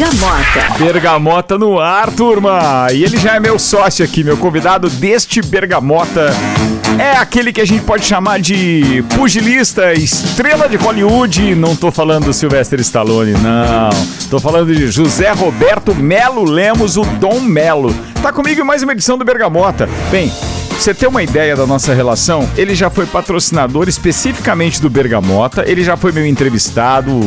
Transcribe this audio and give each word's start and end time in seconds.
Bergamota. 0.00 0.78
Bergamota 0.78 1.58
no 1.58 1.78
ar, 1.78 2.10
turma! 2.10 2.86
E 2.90 3.04
ele 3.04 3.18
já 3.18 3.34
é 3.34 3.40
meu 3.40 3.58
sócio 3.58 4.02
aqui, 4.02 4.24
meu 4.24 4.34
convidado 4.34 4.88
deste 4.88 5.42
Bergamota. 5.42 6.30
É 6.98 7.18
aquele 7.18 7.52
que 7.52 7.60
a 7.60 7.66
gente 7.66 7.82
pode 7.82 8.06
chamar 8.06 8.40
de 8.40 9.04
pugilista, 9.14 9.92
estrela 9.92 10.70
de 10.70 10.76
Hollywood. 10.76 11.54
Não 11.54 11.76
tô 11.76 11.92
falando 11.92 12.24
do 12.24 12.32
Sylvester 12.32 12.80
Stallone, 12.80 13.32
não. 13.32 13.90
Tô 14.30 14.40
falando 14.40 14.74
de 14.74 14.90
José 14.90 15.32
Roberto 15.32 15.94
Melo 15.94 16.44
Lemos, 16.44 16.96
o 16.96 17.04
Dom 17.04 17.38
Melo. 17.38 17.94
Tá 18.22 18.32
comigo 18.32 18.62
em 18.62 18.64
mais 18.64 18.82
uma 18.82 18.92
edição 18.92 19.18
do 19.18 19.24
Bergamota. 19.24 19.86
Bem, 20.10 20.32
você 20.70 20.94
ter 20.94 21.08
uma 21.08 21.22
ideia 21.22 21.54
da 21.54 21.66
nossa 21.66 21.92
relação, 21.92 22.48
ele 22.56 22.74
já 22.74 22.88
foi 22.88 23.04
patrocinador 23.04 23.86
especificamente 23.86 24.80
do 24.80 24.88
Bergamota, 24.88 25.62
ele 25.66 25.84
já 25.84 25.94
foi 25.94 26.10
meu 26.10 26.24
entrevistado, 26.24 27.20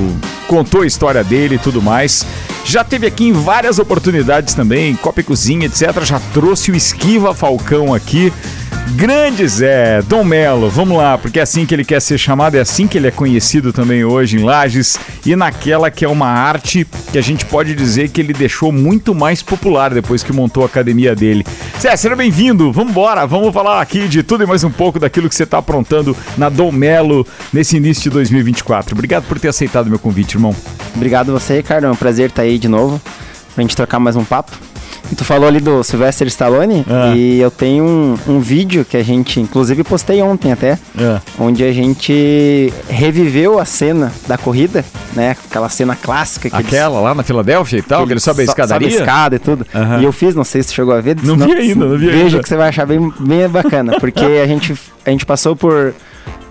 contou 0.48 0.82
a 0.82 0.86
história 0.86 1.24
dele 1.24 1.56
e 1.56 1.60
tudo 1.60 1.82
mais. 1.82 2.26
Já 2.66 2.84
teve 2.84 3.06
aqui 3.06 3.26
em 3.26 3.34
várias 3.34 3.80
oportunidades 3.80 4.54
também, 4.54 4.96
Copa 4.96 5.22
e 5.22 5.24
Cozinha, 5.24 5.66
etc. 5.66 6.04
Já 6.04 6.20
trouxe 6.34 6.72
o 6.72 6.76
Esquiva 6.76 7.34
Falcão 7.34 7.94
aqui. 7.94 8.32
Grande 8.92 9.48
Zé, 9.48 10.02
Dom 10.04 10.24
Melo, 10.24 10.70
vamos 10.70 10.98
lá, 10.98 11.18
porque 11.18 11.40
é 11.40 11.42
assim 11.42 11.66
que 11.66 11.74
ele 11.74 11.84
quer 11.84 12.02
ser 12.02 12.18
chamado, 12.18 12.56
é 12.56 12.60
assim 12.60 12.86
que 12.86 12.98
ele 12.98 13.08
é 13.08 13.12
conhecido 13.12 13.74
também 13.74 14.04
hoje 14.06 14.38
em 14.38 14.44
Lages 14.44 15.00
e 15.26 15.36
naquela 15.36 15.90
que 15.90 16.06
é 16.06 16.08
uma 16.08 16.28
arte 16.28 16.86
que 17.12 17.18
a 17.18 17.22
gente 17.22 17.46
pode 17.46 17.74
dizer 17.74 18.10
que 18.10 18.22
ele 18.22 18.34
deixou 18.34 18.72
muito 18.72 19.16
mais 19.16 19.42
popular 19.42 19.94
depois 19.94 20.22
que 20.22 20.32
montou 20.32 20.64
a 20.64 20.68
academia 20.68 21.16
dele. 21.16 21.46
Zé, 21.82 21.96
seja 21.96 22.16
bem-vindo, 22.16 22.72
vamos 22.72 22.92
embora, 22.92 23.26
vamos 23.26 23.54
falar 23.54 23.82
aqui 23.82 24.08
de 24.08 24.22
tudo 24.22 24.44
e 24.44 24.48
mais 24.48 24.64
um 24.64 24.72
pouco 24.72 25.00
daquilo 25.00 25.28
que 25.28 25.36
você 25.36 25.44
está 25.44 25.58
aprontando 25.58 26.16
na 26.38 26.50
Dom 26.50 26.72
Melo 26.72 27.26
nesse 27.52 27.78
início 27.78 28.04
de 28.04 28.10
2024. 28.12 28.94
Obrigado 28.94 29.24
por 29.24 29.40
ter 29.40 29.48
aceitado 29.48 29.90
meu 29.90 30.00
convite, 30.00 30.36
irmão. 30.36 30.56
Obrigado 30.96 31.32
você, 31.32 31.58
Ricardo, 31.58 31.88
é 31.88 31.92
um 31.92 31.96
prazer 31.96 32.30
estar 32.30 32.44
aí 32.44 32.60
de 32.60 32.68
novo 32.68 33.02
pra 33.56 33.62
gente 33.62 33.76
trocar 33.76 34.00
mais 34.00 34.16
um 34.16 34.24
papo. 34.24 34.52
Tu 35.16 35.24
falou 35.24 35.48
ali 35.48 35.60
do 35.60 35.84
Sylvester 35.84 36.28
Stallone 36.28 36.86
Ah. 36.90 37.14
e 37.16 37.40
eu 37.40 37.52
tenho 37.52 37.84
um, 37.84 38.18
um 38.28 38.40
vídeo 38.40 38.84
que 38.86 38.98
a 38.98 39.04
gente, 39.04 39.40
inclusive 39.40 39.84
postei 39.84 40.22
ontem 40.22 40.52
até, 40.52 40.78
É. 40.98 41.20
onde 41.40 41.64
a 41.64 41.72
gente 41.72 42.72
reviveu 42.90 43.60
a 43.60 43.66
cena 43.66 44.12
da 44.28 44.38
corrida, 44.38 44.84
né? 45.16 45.36
Aquela 45.50 45.70
cena 45.70 45.96
clássica 45.96 46.50
que 46.50 46.56
eles- 46.56 46.68
Aquela 46.68 47.00
lá 47.00 47.14
na 47.14 47.24
Filadélfia 47.24 47.78
e 47.80 47.82
tal, 47.82 48.06
que 48.06 48.14
ele 48.14 48.20
sobe 48.20 48.42
a 48.42 48.46
escadaria? 48.46 48.90
Sobe 48.90 49.00
a 49.02 49.06
escada 49.06 49.36
e 49.36 49.40
tudo. 49.40 49.66
Aham. 49.74 50.02
E 50.02 50.04
eu 50.04 50.12
fiz, 50.12 50.36
não 50.36 50.44
sei 50.44 50.64
se 50.64 50.70
tu 50.70 50.76
chegou 50.76 50.94
a 50.94 51.02
ver. 51.02 51.18
Não 51.24 51.36
vi 51.38 51.52
ainda, 51.54 51.86
não 51.86 51.98
vi 51.98 52.08
Veja 52.08 52.24
ainda. 52.26 52.44
que 52.44 52.50
você 52.50 52.56
vai 52.58 52.70
achar 52.70 52.86
bem, 52.86 53.12
bem 53.20 53.48
bacana, 53.48 54.00
porque 54.00 54.24
a 54.24 54.48
gente, 54.48 54.74
a 55.06 55.10
gente 55.10 55.26
passou 55.26 55.56
por 55.56 55.94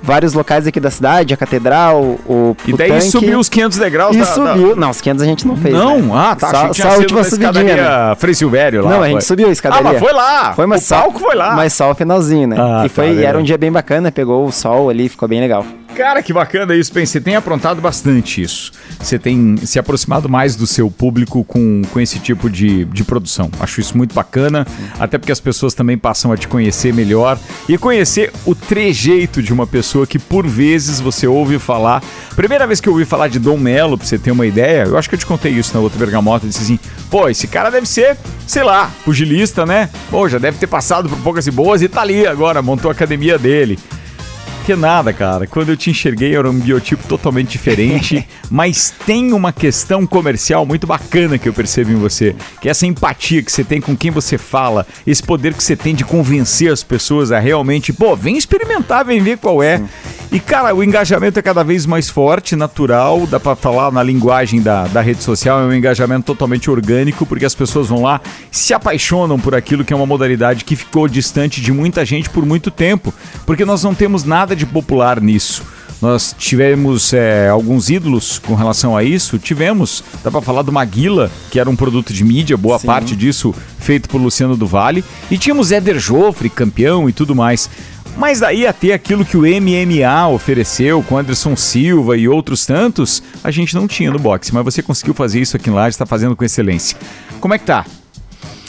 vários 0.02 0.32
locais 0.34 0.66
aqui 0.66 0.80
da 0.80 0.90
cidade, 0.90 1.32
a 1.32 1.36
catedral, 1.36 2.02
o, 2.26 2.56
E 2.66 2.72
o 2.74 2.76
daí 2.76 2.90
tanque, 2.90 3.02
subiu 3.10 3.38
os 3.38 3.48
500 3.48 3.78
degraus 3.78 4.16
e 4.16 4.18
da- 4.18 4.24
subiu. 4.26 4.74
Não, 4.76 4.90
os 4.90 5.00
500 5.00 5.22
a 5.22 5.26
gente 5.26 5.46
não 5.46 5.56
fez. 5.56 5.74
Não, 5.74 5.98
né? 5.98 6.12
ah, 6.14 6.34
tá. 6.36 6.48
Só, 6.50 6.72
só 6.72 6.88
a 6.88 6.96
última 6.96 7.22
subidinha. 7.24 7.52
né? 7.52 7.72
escadaria 7.72 8.16
Frei 8.16 8.34
Silvério 8.34 8.82
lá. 8.84 8.90
Não, 8.90 9.02
a 9.02 9.06
gente 9.06 9.12
foi. 9.14 9.20
subiu 9.22 9.48
a 9.48 9.52
escadaria. 9.52 9.88
Ah, 9.88 9.92
mas 9.92 10.02
foi 10.02 10.12
lá. 10.12 10.52
Foi, 10.54 10.66
mas 10.66 10.82
o 10.82 10.86
só, 10.86 11.00
palco 11.02 11.20
foi 11.20 11.34
lá. 11.34 11.54
Mas 11.54 11.72
só 11.72 11.90
o 11.90 11.94
finalzinho, 11.94 12.48
né? 12.48 12.56
Ah, 12.58 12.82
e, 12.84 12.88
foi, 12.88 13.06
tá, 13.14 13.20
e 13.20 13.24
era 13.24 13.38
um 13.38 13.42
dia 13.42 13.56
bem 13.56 13.70
bacana, 13.70 14.10
pegou 14.10 14.44
o 14.44 14.52
sol 14.52 14.90
ali, 14.90 15.08
ficou 15.08 15.28
bem 15.28 15.40
legal. 15.40 15.64
Cara, 15.94 16.22
que 16.22 16.32
bacana 16.32 16.74
isso. 16.74 16.92
Bem, 16.92 17.04
você 17.04 17.20
tem 17.20 17.36
aprontado 17.36 17.80
bastante 17.80 18.40
isso. 18.40 18.72
Você 18.98 19.18
tem 19.18 19.56
se 19.58 19.78
aproximado 19.78 20.28
mais 20.28 20.56
do 20.56 20.66
seu 20.66 20.90
público 20.90 21.44
com, 21.44 21.82
com 21.92 22.00
esse 22.00 22.18
tipo 22.18 22.48
de, 22.48 22.84
de 22.86 23.04
produção. 23.04 23.50
Acho 23.60 23.80
isso 23.80 23.96
muito 23.96 24.14
bacana, 24.14 24.66
até 24.98 25.18
porque 25.18 25.32
as 25.32 25.40
pessoas 25.40 25.74
também 25.74 25.98
passam 25.98 26.32
a 26.32 26.36
te 26.36 26.48
conhecer 26.48 26.94
melhor 26.94 27.38
e 27.68 27.76
conhecer 27.76 28.32
o 28.46 28.54
trejeito 28.54 29.42
de 29.42 29.52
uma 29.52 29.66
pessoa 29.66 30.06
que 30.06 30.18
por 30.18 30.46
vezes 30.46 30.98
você 30.98 31.26
ouve 31.26 31.58
falar. 31.58 32.02
Primeira 32.34 32.66
vez 32.66 32.80
que 32.80 32.88
eu 32.88 32.92
ouvi 32.92 33.04
falar 33.04 33.28
de 33.28 33.38
Dom 33.38 33.58
Melo, 33.58 33.98
pra 33.98 34.06
você 34.06 34.18
ter 34.18 34.30
uma 34.30 34.46
ideia, 34.46 34.84
eu 34.84 34.96
acho 34.96 35.08
que 35.08 35.14
eu 35.14 35.18
te 35.18 35.26
contei 35.26 35.52
isso 35.52 35.74
na 35.74 35.80
outra 35.80 35.98
bergamota, 35.98 36.46
eu 36.46 36.48
disse 36.48 36.62
assim, 36.62 36.78
pô, 37.10 37.28
esse 37.28 37.46
cara 37.46 37.70
deve 37.70 37.86
ser, 37.86 38.16
sei 38.46 38.62
lá, 38.62 38.90
pugilista, 39.04 39.66
né? 39.66 39.90
Pô, 40.10 40.28
já 40.28 40.38
deve 40.38 40.58
ter 40.58 40.66
passado 40.66 41.08
por 41.08 41.18
poucas 41.18 41.46
e 41.46 41.50
boas 41.50 41.82
e 41.82 41.88
tá 41.88 42.00
ali 42.00 42.26
agora, 42.26 42.62
montou 42.62 42.88
a 42.88 42.92
academia 42.92 43.38
dele. 43.38 43.78
Que 44.64 44.76
nada, 44.76 45.12
cara. 45.12 45.44
Quando 45.44 45.70
eu 45.70 45.76
te 45.76 45.90
enxerguei 45.90 46.36
era 46.36 46.48
um 46.48 46.56
biotipo 46.56 47.06
totalmente 47.08 47.50
diferente, 47.50 48.26
mas 48.48 48.94
tem 49.04 49.32
uma 49.32 49.52
questão 49.52 50.06
comercial 50.06 50.64
muito 50.64 50.86
bacana 50.86 51.36
que 51.36 51.48
eu 51.48 51.52
percebo 51.52 51.90
em 51.90 51.96
você, 51.96 52.36
que 52.60 52.68
é 52.68 52.70
essa 52.70 52.86
empatia 52.86 53.42
que 53.42 53.50
você 53.50 53.64
tem 53.64 53.80
com 53.80 53.96
quem 53.96 54.12
você 54.12 54.38
fala, 54.38 54.86
esse 55.04 55.22
poder 55.22 55.52
que 55.52 55.64
você 55.64 55.74
tem 55.74 55.96
de 55.96 56.04
convencer 56.04 56.70
as 56.70 56.84
pessoas 56.84 57.32
a 57.32 57.40
realmente, 57.40 57.92
pô, 57.92 58.14
vem 58.14 58.36
experimentar, 58.36 59.04
vem 59.04 59.20
ver 59.20 59.38
qual 59.38 59.60
é. 59.62 59.82
E, 60.30 60.40
cara, 60.40 60.74
o 60.74 60.82
engajamento 60.82 61.38
é 61.38 61.42
cada 61.42 61.62
vez 61.62 61.84
mais 61.84 62.08
forte, 62.08 62.56
natural, 62.56 63.26
dá 63.26 63.38
pra 63.38 63.54
falar 63.54 63.92
na 63.92 64.02
linguagem 64.02 64.62
da, 64.62 64.86
da 64.86 65.02
rede 65.02 65.22
social, 65.22 65.60
é 65.60 65.64
um 65.64 65.74
engajamento 65.74 66.24
totalmente 66.24 66.70
orgânico, 66.70 67.26
porque 67.26 67.44
as 67.44 67.54
pessoas 67.54 67.88
vão 67.88 68.00
lá, 68.00 68.18
se 68.50 68.72
apaixonam 68.72 69.38
por 69.38 69.54
aquilo 69.54 69.84
que 69.84 69.92
é 69.92 69.96
uma 69.96 70.06
modalidade 70.06 70.64
que 70.64 70.74
ficou 70.74 71.06
distante 71.06 71.60
de 71.60 71.70
muita 71.70 72.02
gente 72.06 72.30
por 72.30 72.46
muito 72.46 72.70
tempo, 72.70 73.12
porque 73.44 73.66
nós 73.66 73.84
não 73.84 73.94
temos 73.94 74.24
nada 74.24 74.51
de 74.54 74.66
popular 74.66 75.20
nisso. 75.20 75.62
Nós 76.02 76.34
tivemos 76.36 77.12
é, 77.12 77.48
alguns 77.48 77.88
ídolos 77.88 78.40
com 78.40 78.56
relação 78.56 78.96
a 78.96 79.04
isso. 79.04 79.38
Tivemos, 79.38 80.02
dá 80.24 80.32
pra 80.32 80.42
falar 80.42 80.62
do 80.62 80.72
Maguila, 80.72 81.30
que 81.48 81.60
era 81.60 81.70
um 81.70 81.76
produto 81.76 82.12
de 82.12 82.24
mídia, 82.24 82.56
boa 82.56 82.76
Sim. 82.76 82.88
parte 82.88 83.14
disso 83.14 83.54
feito 83.78 84.08
por 84.08 84.20
Luciano 84.20 84.56
do 84.56 84.66
Vale. 84.66 85.04
E 85.30 85.38
tínhamos 85.38 85.70
Éder 85.70 86.00
Joffre, 86.00 86.50
campeão 86.50 87.08
e 87.08 87.12
tudo 87.12 87.36
mais. 87.36 87.70
Mas 88.16 88.40
daí 88.40 88.66
até 88.66 88.92
aquilo 88.92 89.24
que 89.24 89.36
o 89.36 89.42
MMA 89.42 90.28
ofereceu 90.28 91.04
com 91.04 91.16
Anderson 91.16 91.54
Silva 91.54 92.16
e 92.16 92.28
outros 92.28 92.66
tantos, 92.66 93.22
a 93.42 93.52
gente 93.52 93.74
não 93.74 93.86
tinha 93.86 94.10
no 94.10 94.18
boxe. 94.18 94.52
Mas 94.52 94.64
você 94.64 94.82
conseguiu 94.82 95.14
fazer 95.14 95.40
isso 95.40 95.56
aqui 95.56 95.70
em 95.70 95.72
Lages, 95.72 95.94
está 95.94 96.04
fazendo 96.04 96.34
com 96.34 96.44
excelência. 96.44 96.98
Como 97.40 97.54
é 97.54 97.58
que 97.58 97.64
tá? 97.64 97.86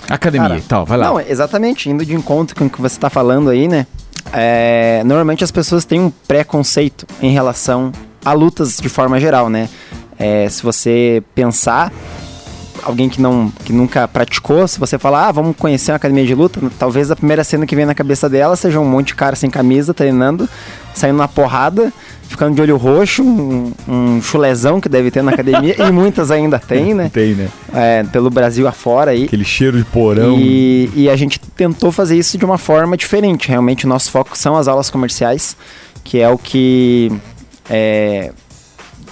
Academia 0.08 0.50
Cara, 0.50 0.60
e 0.60 0.64
tal, 0.64 0.86
vai 0.86 0.98
lá. 0.98 1.08
Não, 1.08 1.20
exatamente, 1.20 1.90
indo 1.90 2.06
de 2.06 2.14
encontro 2.14 2.56
com 2.56 2.66
o 2.66 2.70
que 2.70 2.80
você 2.80 2.96
está 2.96 3.10
falando 3.10 3.50
aí, 3.50 3.68
né? 3.68 3.88
É, 4.34 5.04
normalmente 5.06 5.44
as 5.44 5.52
pessoas 5.52 5.86
têm 5.86 6.00
um 6.00 6.10
preconceito 6.10 7.06
em 7.22 7.32
relação 7.32 7.92
a 8.26 8.34
lutas 8.34 8.78
de 8.78 8.90
forma 8.90 9.20
geral, 9.20 9.50
né? 9.50 9.70
É, 10.18 10.50
se 10.50 10.64
você 10.64 11.24
pensar, 11.36 11.92
alguém 12.84 13.10
que 13.10 13.22
não 13.22 13.52
que 13.64 13.72
nunca 13.72 14.08
praticou, 14.08 14.68
se 14.68 14.80
você 14.80 14.98
falar, 14.98 15.28
ah, 15.28 15.32
vamos 15.32 15.56
conhecer 15.56 15.92
uma 15.92 15.98
academia 15.98 16.26
de 16.26 16.36
luta, 16.36 16.60
talvez 16.78 17.12
a 17.12 17.16
primeira 17.16 17.44
cena 17.44 17.66
que 17.66 17.76
vem 17.76 17.86
na 17.86 17.96
cabeça 17.96 18.30
dela 18.30 18.56
seja 18.56 18.80
um 18.80 18.86
monte 18.86 19.08
de 19.08 19.16
cara 19.16 19.36
sem 19.36 19.50
camisa, 19.50 19.94
treinando, 19.94 20.50
saindo 20.94 21.18
na 21.18 21.28
porrada, 21.28 21.92
ficando 22.34 22.56
de 22.56 22.62
olho 22.62 22.78
roxo, 22.78 23.24
um, 23.24 23.72
um 23.88 24.22
chulezão 24.22 24.82
que 24.82 24.90
deve 24.90 25.12
ter 25.12 25.22
na 25.22 25.32
academia, 25.32 25.76
e 25.78 25.92
muitas 25.92 26.32
ainda 26.32 26.58
tem, 26.58 26.94
né? 26.94 27.10
Tem, 27.14 27.36
né? 27.36 27.48
É, 27.72 28.04
pelo 28.12 28.30
Brasil 28.30 28.68
afora 28.68 29.12
aí. 29.12 29.26
Aquele 29.26 29.46
cheiro 29.46 29.78
de 29.78 29.86
porão. 29.86 30.36
E, 30.38 30.90
e 30.96 31.10
a 31.10 31.16
gente 31.16 31.40
tentou 31.40 31.92
fazer 31.92 32.18
isso 32.18 32.38
de 32.38 32.44
uma 32.44 32.58
forma 32.58 32.98
diferente. 32.98 33.48
Realmente, 33.48 33.86
o 33.86 33.90
nosso 33.90 34.10
foco 34.10 34.38
são 34.38 34.58
as 34.58 34.68
aulas 34.68 34.90
comerciais, 34.90 35.56
que 36.04 36.20
é 36.20 36.28
o 36.28 36.38
que 36.38 37.12
é, 37.70 38.32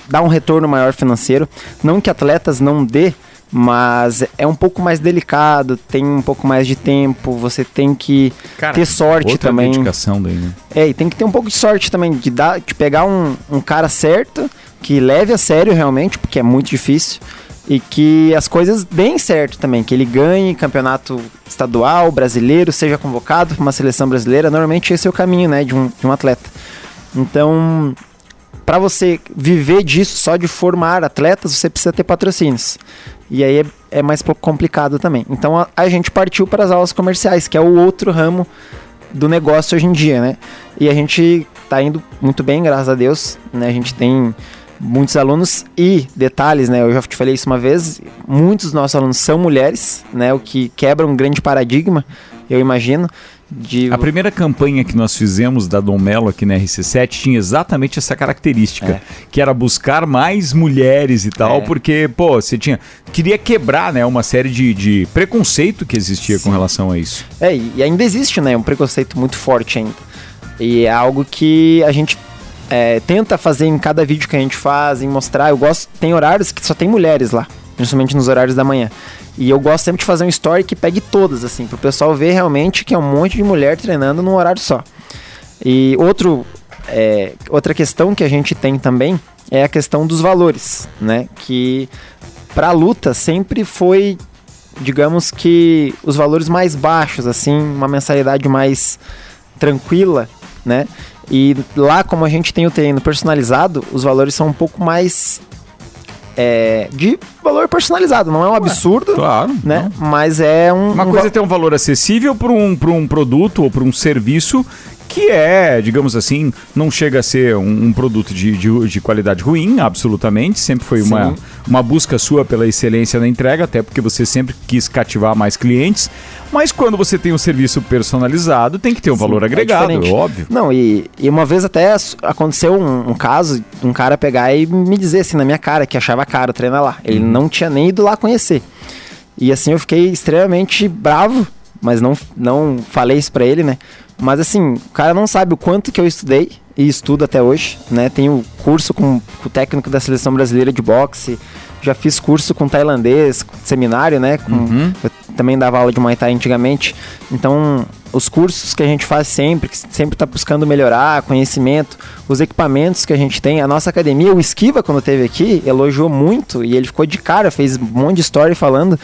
dá 0.09 0.21
um 0.21 0.27
retorno 0.27 0.67
maior 0.67 0.91
financeiro. 0.91 1.47
Não 1.83 2.01
que 2.01 2.09
atletas 2.09 2.59
não 2.59 2.83
dê, 2.83 3.13
mas 3.51 4.23
é 4.37 4.47
um 4.47 4.55
pouco 4.55 4.81
mais 4.81 4.99
delicado, 4.99 5.75
tem 5.75 6.05
um 6.05 6.21
pouco 6.21 6.47
mais 6.47 6.65
de 6.65 6.75
tempo, 6.75 7.33
você 7.33 7.65
tem 7.65 7.93
que 7.93 8.31
Cara, 8.57 8.73
ter 8.73 8.85
sorte 8.85 9.33
outra 9.33 9.49
também. 9.49 9.71
dedicação 9.71 10.21
daí, 10.21 10.35
né? 10.35 10.53
É, 10.73 10.87
e 10.87 10.93
tem 10.93 11.09
que 11.09 11.17
ter 11.17 11.25
um 11.25 11.31
pouco 11.31 11.49
de 11.49 11.55
sorte 11.55 11.91
também, 11.91 12.13
de, 12.13 12.29
dar, 12.31 12.61
de 12.61 12.73
pegar 12.73 13.03
um, 13.03 13.35
um 13.49 13.59
cara 13.59 13.89
certo, 13.89 14.49
que 14.81 14.99
leve 14.99 15.33
a 15.33 15.37
sério 15.37 15.73
realmente, 15.73 16.17
porque 16.17 16.39
é 16.39 16.43
muito 16.43 16.69
difícil, 16.69 17.19
e 17.67 17.79
que 17.79 18.33
as 18.33 18.47
coisas 18.47 18.85
deem 18.85 19.17
certo 19.17 19.57
também, 19.57 19.83
que 19.83 19.93
ele 19.93 20.05
ganhe 20.05 20.55
campeonato 20.55 21.21
estadual, 21.47 22.11
brasileiro, 22.11 22.71
seja 22.71 22.97
convocado 22.97 23.53
para 23.53 23.61
uma 23.61 23.71
seleção 23.71 24.07
brasileira. 24.07 24.49
Normalmente 24.49 24.93
esse 24.93 25.07
é 25.07 25.09
o 25.09 25.13
caminho, 25.13 25.49
né, 25.49 25.63
de 25.63 25.75
um, 25.75 25.87
de 25.87 26.07
um 26.07 26.11
atleta. 26.11 26.49
Então, 27.15 27.93
para 28.65 28.79
você 28.79 29.19
viver 29.35 29.83
disso, 29.83 30.17
só 30.17 30.37
de 30.37 30.47
formar 30.47 31.03
atletas, 31.03 31.51
você 31.51 31.69
precisa 31.69 31.91
ter 31.91 32.03
patrocínios. 32.03 32.77
E 33.33 33.45
aí 33.45 33.59
é, 33.59 33.65
é 33.99 34.01
mais 34.01 34.21
complicado 34.41 34.99
também. 34.99 35.25
Então 35.29 35.57
a, 35.57 35.69
a 35.75 35.87
gente 35.87 36.11
partiu 36.11 36.45
para 36.45 36.65
as 36.65 36.69
aulas 36.69 36.91
comerciais, 36.91 37.47
que 37.47 37.57
é 37.57 37.61
o 37.61 37.79
outro 37.79 38.11
ramo 38.11 38.45
do 39.13 39.29
negócio 39.29 39.75
hoje 39.77 39.85
em 39.85 39.93
dia, 39.93 40.21
né? 40.21 40.37
E 40.77 40.89
a 40.89 40.93
gente 40.93 41.47
tá 41.69 41.81
indo 41.81 42.03
muito 42.21 42.43
bem, 42.43 42.61
graças 42.61 42.89
a 42.89 42.95
Deus, 42.95 43.39
né? 43.53 43.67
A 43.67 43.71
gente 43.71 43.93
tem 43.93 44.35
muitos 44.81 45.15
alunos 45.15 45.63
e 45.77 46.07
detalhes, 46.15 46.67
né? 46.67 46.81
Eu 46.81 46.91
já 46.91 47.01
te 47.03 47.15
falei 47.15 47.35
isso 47.35 47.47
uma 47.47 47.59
vez, 47.59 48.01
muitos 48.27 48.67
dos 48.67 48.73
nossos 48.73 48.95
alunos 48.95 49.17
são 49.17 49.37
mulheres, 49.37 50.03
né? 50.11 50.33
O 50.33 50.39
que 50.39 50.69
quebra 50.75 51.05
um 51.05 51.15
grande 51.15 51.39
paradigma, 51.41 52.03
eu 52.49 52.59
imagino, 52.59 53.07
de 53.53 53.91
A 53.91 53.97
primeira 53.97 54.31
campanha 54.31 54.81
que 54.83 54.95
nós 54.95 55.15
fizemos 55.15 55.67
da 55.67 55.81
Dom 55.81 55.99
Melo 55.99 56.29
aqui 56.29 56.45
na 56.45 56.55
RC7 56.55 57.07
tinha 57.09 57.37
exatamente 57.37 57.99
essa 57.99 58.15
característica, 58.15 58.93
É. 58.93 59.01
que 59.29 59.41
era 59.41 59.53
buscar 59.53 60.05
mais 60.07 60.53
mulheres 60.53 61.25
e 61.25 61.29
tal, 61.29 61.57
É. 61.57 61.61
porque, 61.61 62.09
pô, 62.15 62.41
você 62.41 62.57
tinha. 62.57 62.79
Queria 63.11 63.37
quebrar, 63.37 63.91
né, 63.91 64.05
uma 64.05 64.23
série 64.23 64.49
de, 64.49 64.73
de 64.73 65.07
preconceito 65.13 65.85
que 65.85 65.97
existia 65.97 66.37
com 66.37 66.45
Sim. 66.45 66.51
relação 66.51 66.91
a 66.91 66.97
isso. 66.97 67.25
É, 67.41 67.53
e 67.55 67.83
ainda 67.83 68.03
existe, 68.05 68.39
né? 68.39 68.55
Um 68.55 68.63
preconceito 68.63 69.19
muito 69.19 69.35
forte 69.35 69.77
ainda. 69.79 69.91
E 70.57 70.85
é 70.85 70.91
algo 70.91 71.25
que 71.29 71.83
a 71.83 71.91
gente 71.91 72.17
é, 72.71 73.01
tenta 73.01 73.37
fazer 73.37 73.65
em 73.65 73.77
cada 73.77 74.05
vídeo 74.05 74.29
que 74.29 74.35
a 74.35 74.39
gente 74.39 74.55
faz, 74.55 75.01
em 75.01 75.07
mostrar. 75.07 75.49
Eu 75.49 75.57
gosto, 75.57 75.89
tem 75.99 76.13
horários 76.13 76.53
que 76.53 76.65
só 76.65 76.73
tem 76.73 76.87
mulheres 76.87 77.31
lá. 77.31 77.45
principalmente 77.75 78.15
nos 78.15 78.27
horários 78.29 78.55
da 78.55 78.63
manhã. 78.63 78.89
E 79.37 79.49
eu 79.49 79.59
gosto 79.59 79.85
sempre 79.85 79.99
de 79.99 80.05
fazer 80.05 80.23
um 80.23 80.29
story 80.29 80.63
que 80.63 80.75
pegue 80.75 81.01
todas, 81.01 81.43
assim, 81.43 81.67
pro 81.67 81.77
pessoal 81.77 82.15
ver 82.15 82.31
realmente 82.31 82.85
que 82.85 82.93
é 82.93 82.97
um 82.97 83.01
monte 83.01 83.35
de 83.35 83.43
mulher 83.43 83.75
treinando 83.75 84.21
num 84.21 84.35
horário 84.35 84.61
só. 84.61 84.83
E 85.63 85.95
outro, 85.99 86.45
é, 86.87 87.33
outra 87.49 87.73
questão 87.73 88.15
que 88.15 88.23
a 88.23 88.29
gente 88.29 88.55
tem 88.55 88.77
também 88.77 89.19
é 89.49 89.63
a 89.63 89.67
questão 89.67 90.07
dos 90.07 90.21
valores, 90.21 90.87
né? 90.99 91.27
Que 91.35 91.89
para 92.53 92.69
a 92.69 92.71
luta 92.71 93.13
sempre 93.13 93.65
foi, 93.65 94.17
digamos 94.79 95.29
que, 95.31 95.93
os 96.03 96.15
valores 96.15 96.47
mais 96.47 96.75
baixos, 96.75 97.27
assim, 97.27 97.57
uma 97.59 97.87
mensalidade 97.87 98.47
mais 98.47 98.97
tranquila, 99.59 100.29
né? 100.65 100.87
E 101.29 101.55
lá, 101.75 102.03
como 102.03 102.25
a 102.25 102.29
gente 102.29 102.53
tem 102.53 102.65
o 102.65 102.71
treino 102.71 102.99
personalizado, 102.99 103.83
os 103.91 104.03
valores 104.03 104.33
são 104.33 104.47
um 104.47 104.53
pouco 104.53 104.83
mais 104.83 105.39
é, 106.35 106.87
de 106.91 107.19
valor 107.43 107.67
personalizado. 107.67 108.31
Não 108.31 108.43
é 108.43 108.49
um 108.49 108.55
absurdo, 108.55 109.13
claro, 109.13 109.55
né? 109.63 109.91
Não. 109.97 110.07
Mas 110.07 110.39
é 110.39 110.71
um. 110.73 110.93
Uma 110.93 111.05
um 111.05 111.11
coisa 111.11 111.27
é 111.27 111.29
ter 111.29 111.39
um 111.39 111.47
valor 111.47 111.73
acessível 111.73 112.35
para 112.35 112.51
um, 112.51 112.77
um 112.87 113.07
produto 113.07 113.63
ou 113.63 113.71
para 113.71 113.83
um 113.83 113.91
serviço 113.91 114.65
que 115.11 115.29
é, 115.29 115.81
digamos 115.81 116.15
assim, 116.15 116.53
não 116.73 116.89
chega 116.89 117.19
a 117.19 117.23
ser 117.23 117.57
um, 117.57 117.85
um 117.87 117.91
produto 117.91 118.33
de, 118.33 118.53
de, 118.57 118.87
de, 118.87 119.01
qualidade 119.01 119.43
ruim, 119.43 119.81
absolutamente. 119.81 120.57
Sempre 120.57 120.85
foi 120.85 121.01
uma, 121.01 121.35
uma 121.67 121.83
busca 121.83 122.17
sua 122.17 122.45
pela 122.45 122.65
excelência 122.65 123.19
na 123.19 123.27
entrega, 123.27 123.65
até 123.65 123.81
porque 123.81 123.99
você 123.99 124.25
sempre 124.25 124.55
quis 124.65 124.87
cativar 124.87 125.35
mais 125.35 125.57
clientes. 125.57 126.09
Mas 126.49 126.71
quando 126.71 126.95
você 126.95 127.17
tem 127.17 127.33
um 127.33 127.37
serviço 127.37 127.81
personalizado, 127.81 128.79
tem 128.79 128.95
que 128.95 129.01
ter 129.01 129.11
um 129.11 129.15
Sim, 129.15 129.19
valor 129.19 129.43
é 129.43 129.47
agregado, 129.47 129.91
é 129.91 130.09
óbvio. 130.09 130.47
Não, 130.49 130.71
e, 130.71 131.05
e 131.19 131.29
uma 131.29 131.45
vez 131.45 131.65
até 131.65 131.93
aconteceu 132.23 132.73
um, 132.73 133.09
um, 133.09 133.13
caso, 133.13 133.61
um 133.83 133.91
cara 133.91 134.17
pegar 134.17 134.55
e 134.55 134.65
me 134.65 134.97
dizer 134.97 135.19
assim 135.19 135.35
na 135.35 135.43
minha 135.43 135.57
cara 135.57 135.85
que 135.85 135.97
achava 135.97 136.25
caro 136.25 136.53
treinar 136.53 136.81
lá. 136.81 136.97
Ele 137.03 137.19
uhum. 137.19 137.27
não 137.27 137.49
tinha 137.49 137.69
nem 137.69 137.89
ido 137.89 138.01
lá 138.01 138.15
conhecer. 138.15 138.61
E 139.37 139.51
assim 139.51 139.73
eu 139.73 139.79
fiquei 139.79 140.09
extremamente 140.09 140.87
bravo, 140.87 141.45
mas 141.81 141.99
não, 141.99 142.17
não 142.37 142.77
falei 142.89 143.17
isso 143.17 143.31
pra 143.31 143.43
ele, 143.43 143.61
né? 143.61 143.77
Mas 144.21 144.39
assim, 144.39 144.75
o 144.75 144.89
cara 144.93 145.15
não 145.15 145.25
sabe 145.25 145.53
o 145.55 145.57
quanto 145.57 145.91
que 145.91 145.99
eu 145.99 146.05
estudei 146.05 146.51
e 146.77 146.87
estudo 146.87 147.25
até 147.25 147.41
hoje, 147.41 147.79
né? 147.89 148.07
Tenho 148.07 148.45
curso 148.63 148.93
com, 148.93 149.19
com 149.19 149.47
o 149.47 149.49
técnico 149.49 149.89
da 149.89 149.99
seleção 149.99 150.31
brasileira 150.31 150.71
de 150.71 150.81
boxe, 150.81 151.39
já 151.81 151.95
fiz 151.95 152.19
curso 152.19 152.53
com 152.53 152.69
tailandês, 152.69 153.43
seminário, 153.63 154.19
né? 154.19 154.37
Com, 154.37 154.53
uhum. 154.53 154.93
Eu 155.03 155.11
também 155.35 155.57
dava 155.57 155.79
aula 155.79 155.91
de 155.91 155.99
Muay 155.99 156.15
Thai 156.15 156.33
antigamente. 156.33 156.95
Então, 157.31 157.83
os 158.13 158.29
cursos 158.29 158.75
que 158.75 158.83
a 158.83 158.85
gente 158.85 159.07
faz 159.07 159.27
sempre, 159.27 159.67
que 159.67 159.77
sempre 159.77 160.13
está 160.13 160.27
buscando 160.27 160.67
melhorar, 160.67 161.23
conhecimento, 161.23 161.97
os 162.27 162.39
equipamentos 162.39 163.05
que 163.05 163.13
a 163.13 163.17
gente 163.17 163.41
tem. 163.41 163.59
A 163.59 163.67
nossa 163.67 163.89
academia, 163.89 164.33
o 164.33 164.39
Esquiva, 164.39 164.83
quando 164.83 165.01
teve 165.01 165.23
aqui, 165.23 165.63
elogiou 165.65 166.09
muito 166.09 166.63
e 166.63 166.77
ele 166.77 166.85
ficou 166.85 167.07
de 167.07 167.17
cara, 167.17 167.49
fez 167.49 167.75
um 167.75 167.85
monte 167.85 168.17
de 168.17 168.21
story 168.21 168.53
falando 168.53 168.99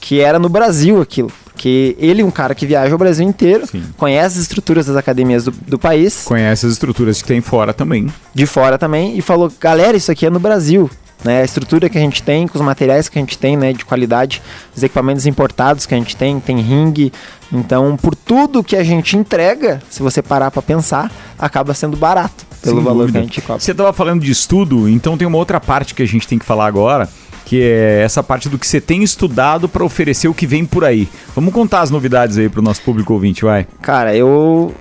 que 0.00 0.20
era 0.20 0.38
no 0.38 0.48
Brasil 0.48 1.00
aquilo. 1.02 1.32
Porque 1.60 1.94
ele 1.98 2.22
é 2.22 2.24
um 2.24 2.30
cara 2.30 2.54
que 2.54 2.64
viaja 2.64 2.94
o 2.94 2.96
Brasil 2.96 3.28
inteiro, 3.28 3.66
Sim. 3.66 3.82
conhece 3.98 4.38
as 4.38 4.44
estruturas 4.44 4.86
das 4.86 4.96
academias 4.96 5.44
do, 5.44 5.50
do, 5.50 5.78
país. 5.78 6.22
Conhece 6.24 6.64
as 6.64 6.72
estruturas 6.72 7.20
que 7.20 7.28
tem 7.28 7.42
fora 7.42 7.74
também. 7.74 8.06
De 8.32 8.46
fora 8.46 8.78
também. 8.78 9.18
E 9.18 9.20
falou, 9.20 9.52
galera, 9.60 9.94
isso 9.94 10.10
aqui 10.10 10.24
é 10.24 10.30
no 10.30 10.40
Brasil. 10.40 10.88
Né, 11.22 11.42
a 11.42 11.44
estrutura 11.44 11.90
que 11.90 11.98
a 11.98 12.00
gente 12.00 12.22
tem, 12.22 12.48
com 12.48 12.58
os 12.58 12.64
materiais 12.64 13.10
que 13.10 13.18
a 13.18 13.20
gente 13.20 13.36
tem, 13.36 13.54
né, 13.54 13.74
de 13.74 13.84
qualidade, 13.84 14.40
os 14.74 14.82
equipamentos 14.82 15.26
importados 15.26 15.84
que 15.84 15.94
a 15.94 15.98
gente 15.98 16.16
tem, 16.16 16.40
tem 16.40 16.58
ringue. 16.62 17.12
Então, 17.52 17.94
por 17.94 18.14
tudo 18.14 18.64
que 18.64 18.74
a 18.74 18.82
gente 18.82 19.14
entrega, 19.18 19.82
se 19.90 20.02
você 20.02 20.22
parar 20.22 20.50
para 20.50 20.62
pensar, 20.62 21.12
acaba 21.38 21.74
sendo 21.74 21.94
barato 21.94 22.46
pelo 22.62 22.76
Sem 22.76 22.84
valor 22.84 23.00
dúvida. 23.00 23.18
que 23.18 23.18
a 23.18 23.26
gente 23.26 23.40
cobra. 23.42 23.60
Você 23.60 23.72
estava 23.72 23.92
falando 23.92 24.22
de 24.22 24.32
estudo, 24.32 24.88
então 24.88 25.18
tem 25.18 25.28
uma 25.28 25.36
outra 25.36 25.60
parte 25.60 25.94
que 25.94 26.02
a 26.02 26.06
gente 26.06 26.26
tem 26.26 26.38
que 26.38 26.44
falar 26.46 26.64
agora, 26.64 27.06
que 27.50 27.60
é 27.60 28.02
essa 28.04 28.22
parte 28.22 28.48
do 28.48 28.56
que 28.56 28.64
você 28.64 28.80
tem 28.80 29.02
estudado 29.02 29.68
para 29.68 29.82
oferecer 29.82 30.28
o 30.28 30.34
que 30.34 30.46
vem 30.46 30.64
por 30.64 30.84
aí. 30.84 31.08
Vamos 31.34 31.52
contar 31.52 31.80
as 31.80 31.90
novidades 31.90 32.38
aí 32.38 32.48
para 32.48 32.60
o 32.60 32.62
nosso 32.62 32.80
público 32.80 33.12
ouvinte, 33.12 33.44
vai. 33.44 33.66
Cara, 33.82 34.14
eu 34.14 34.72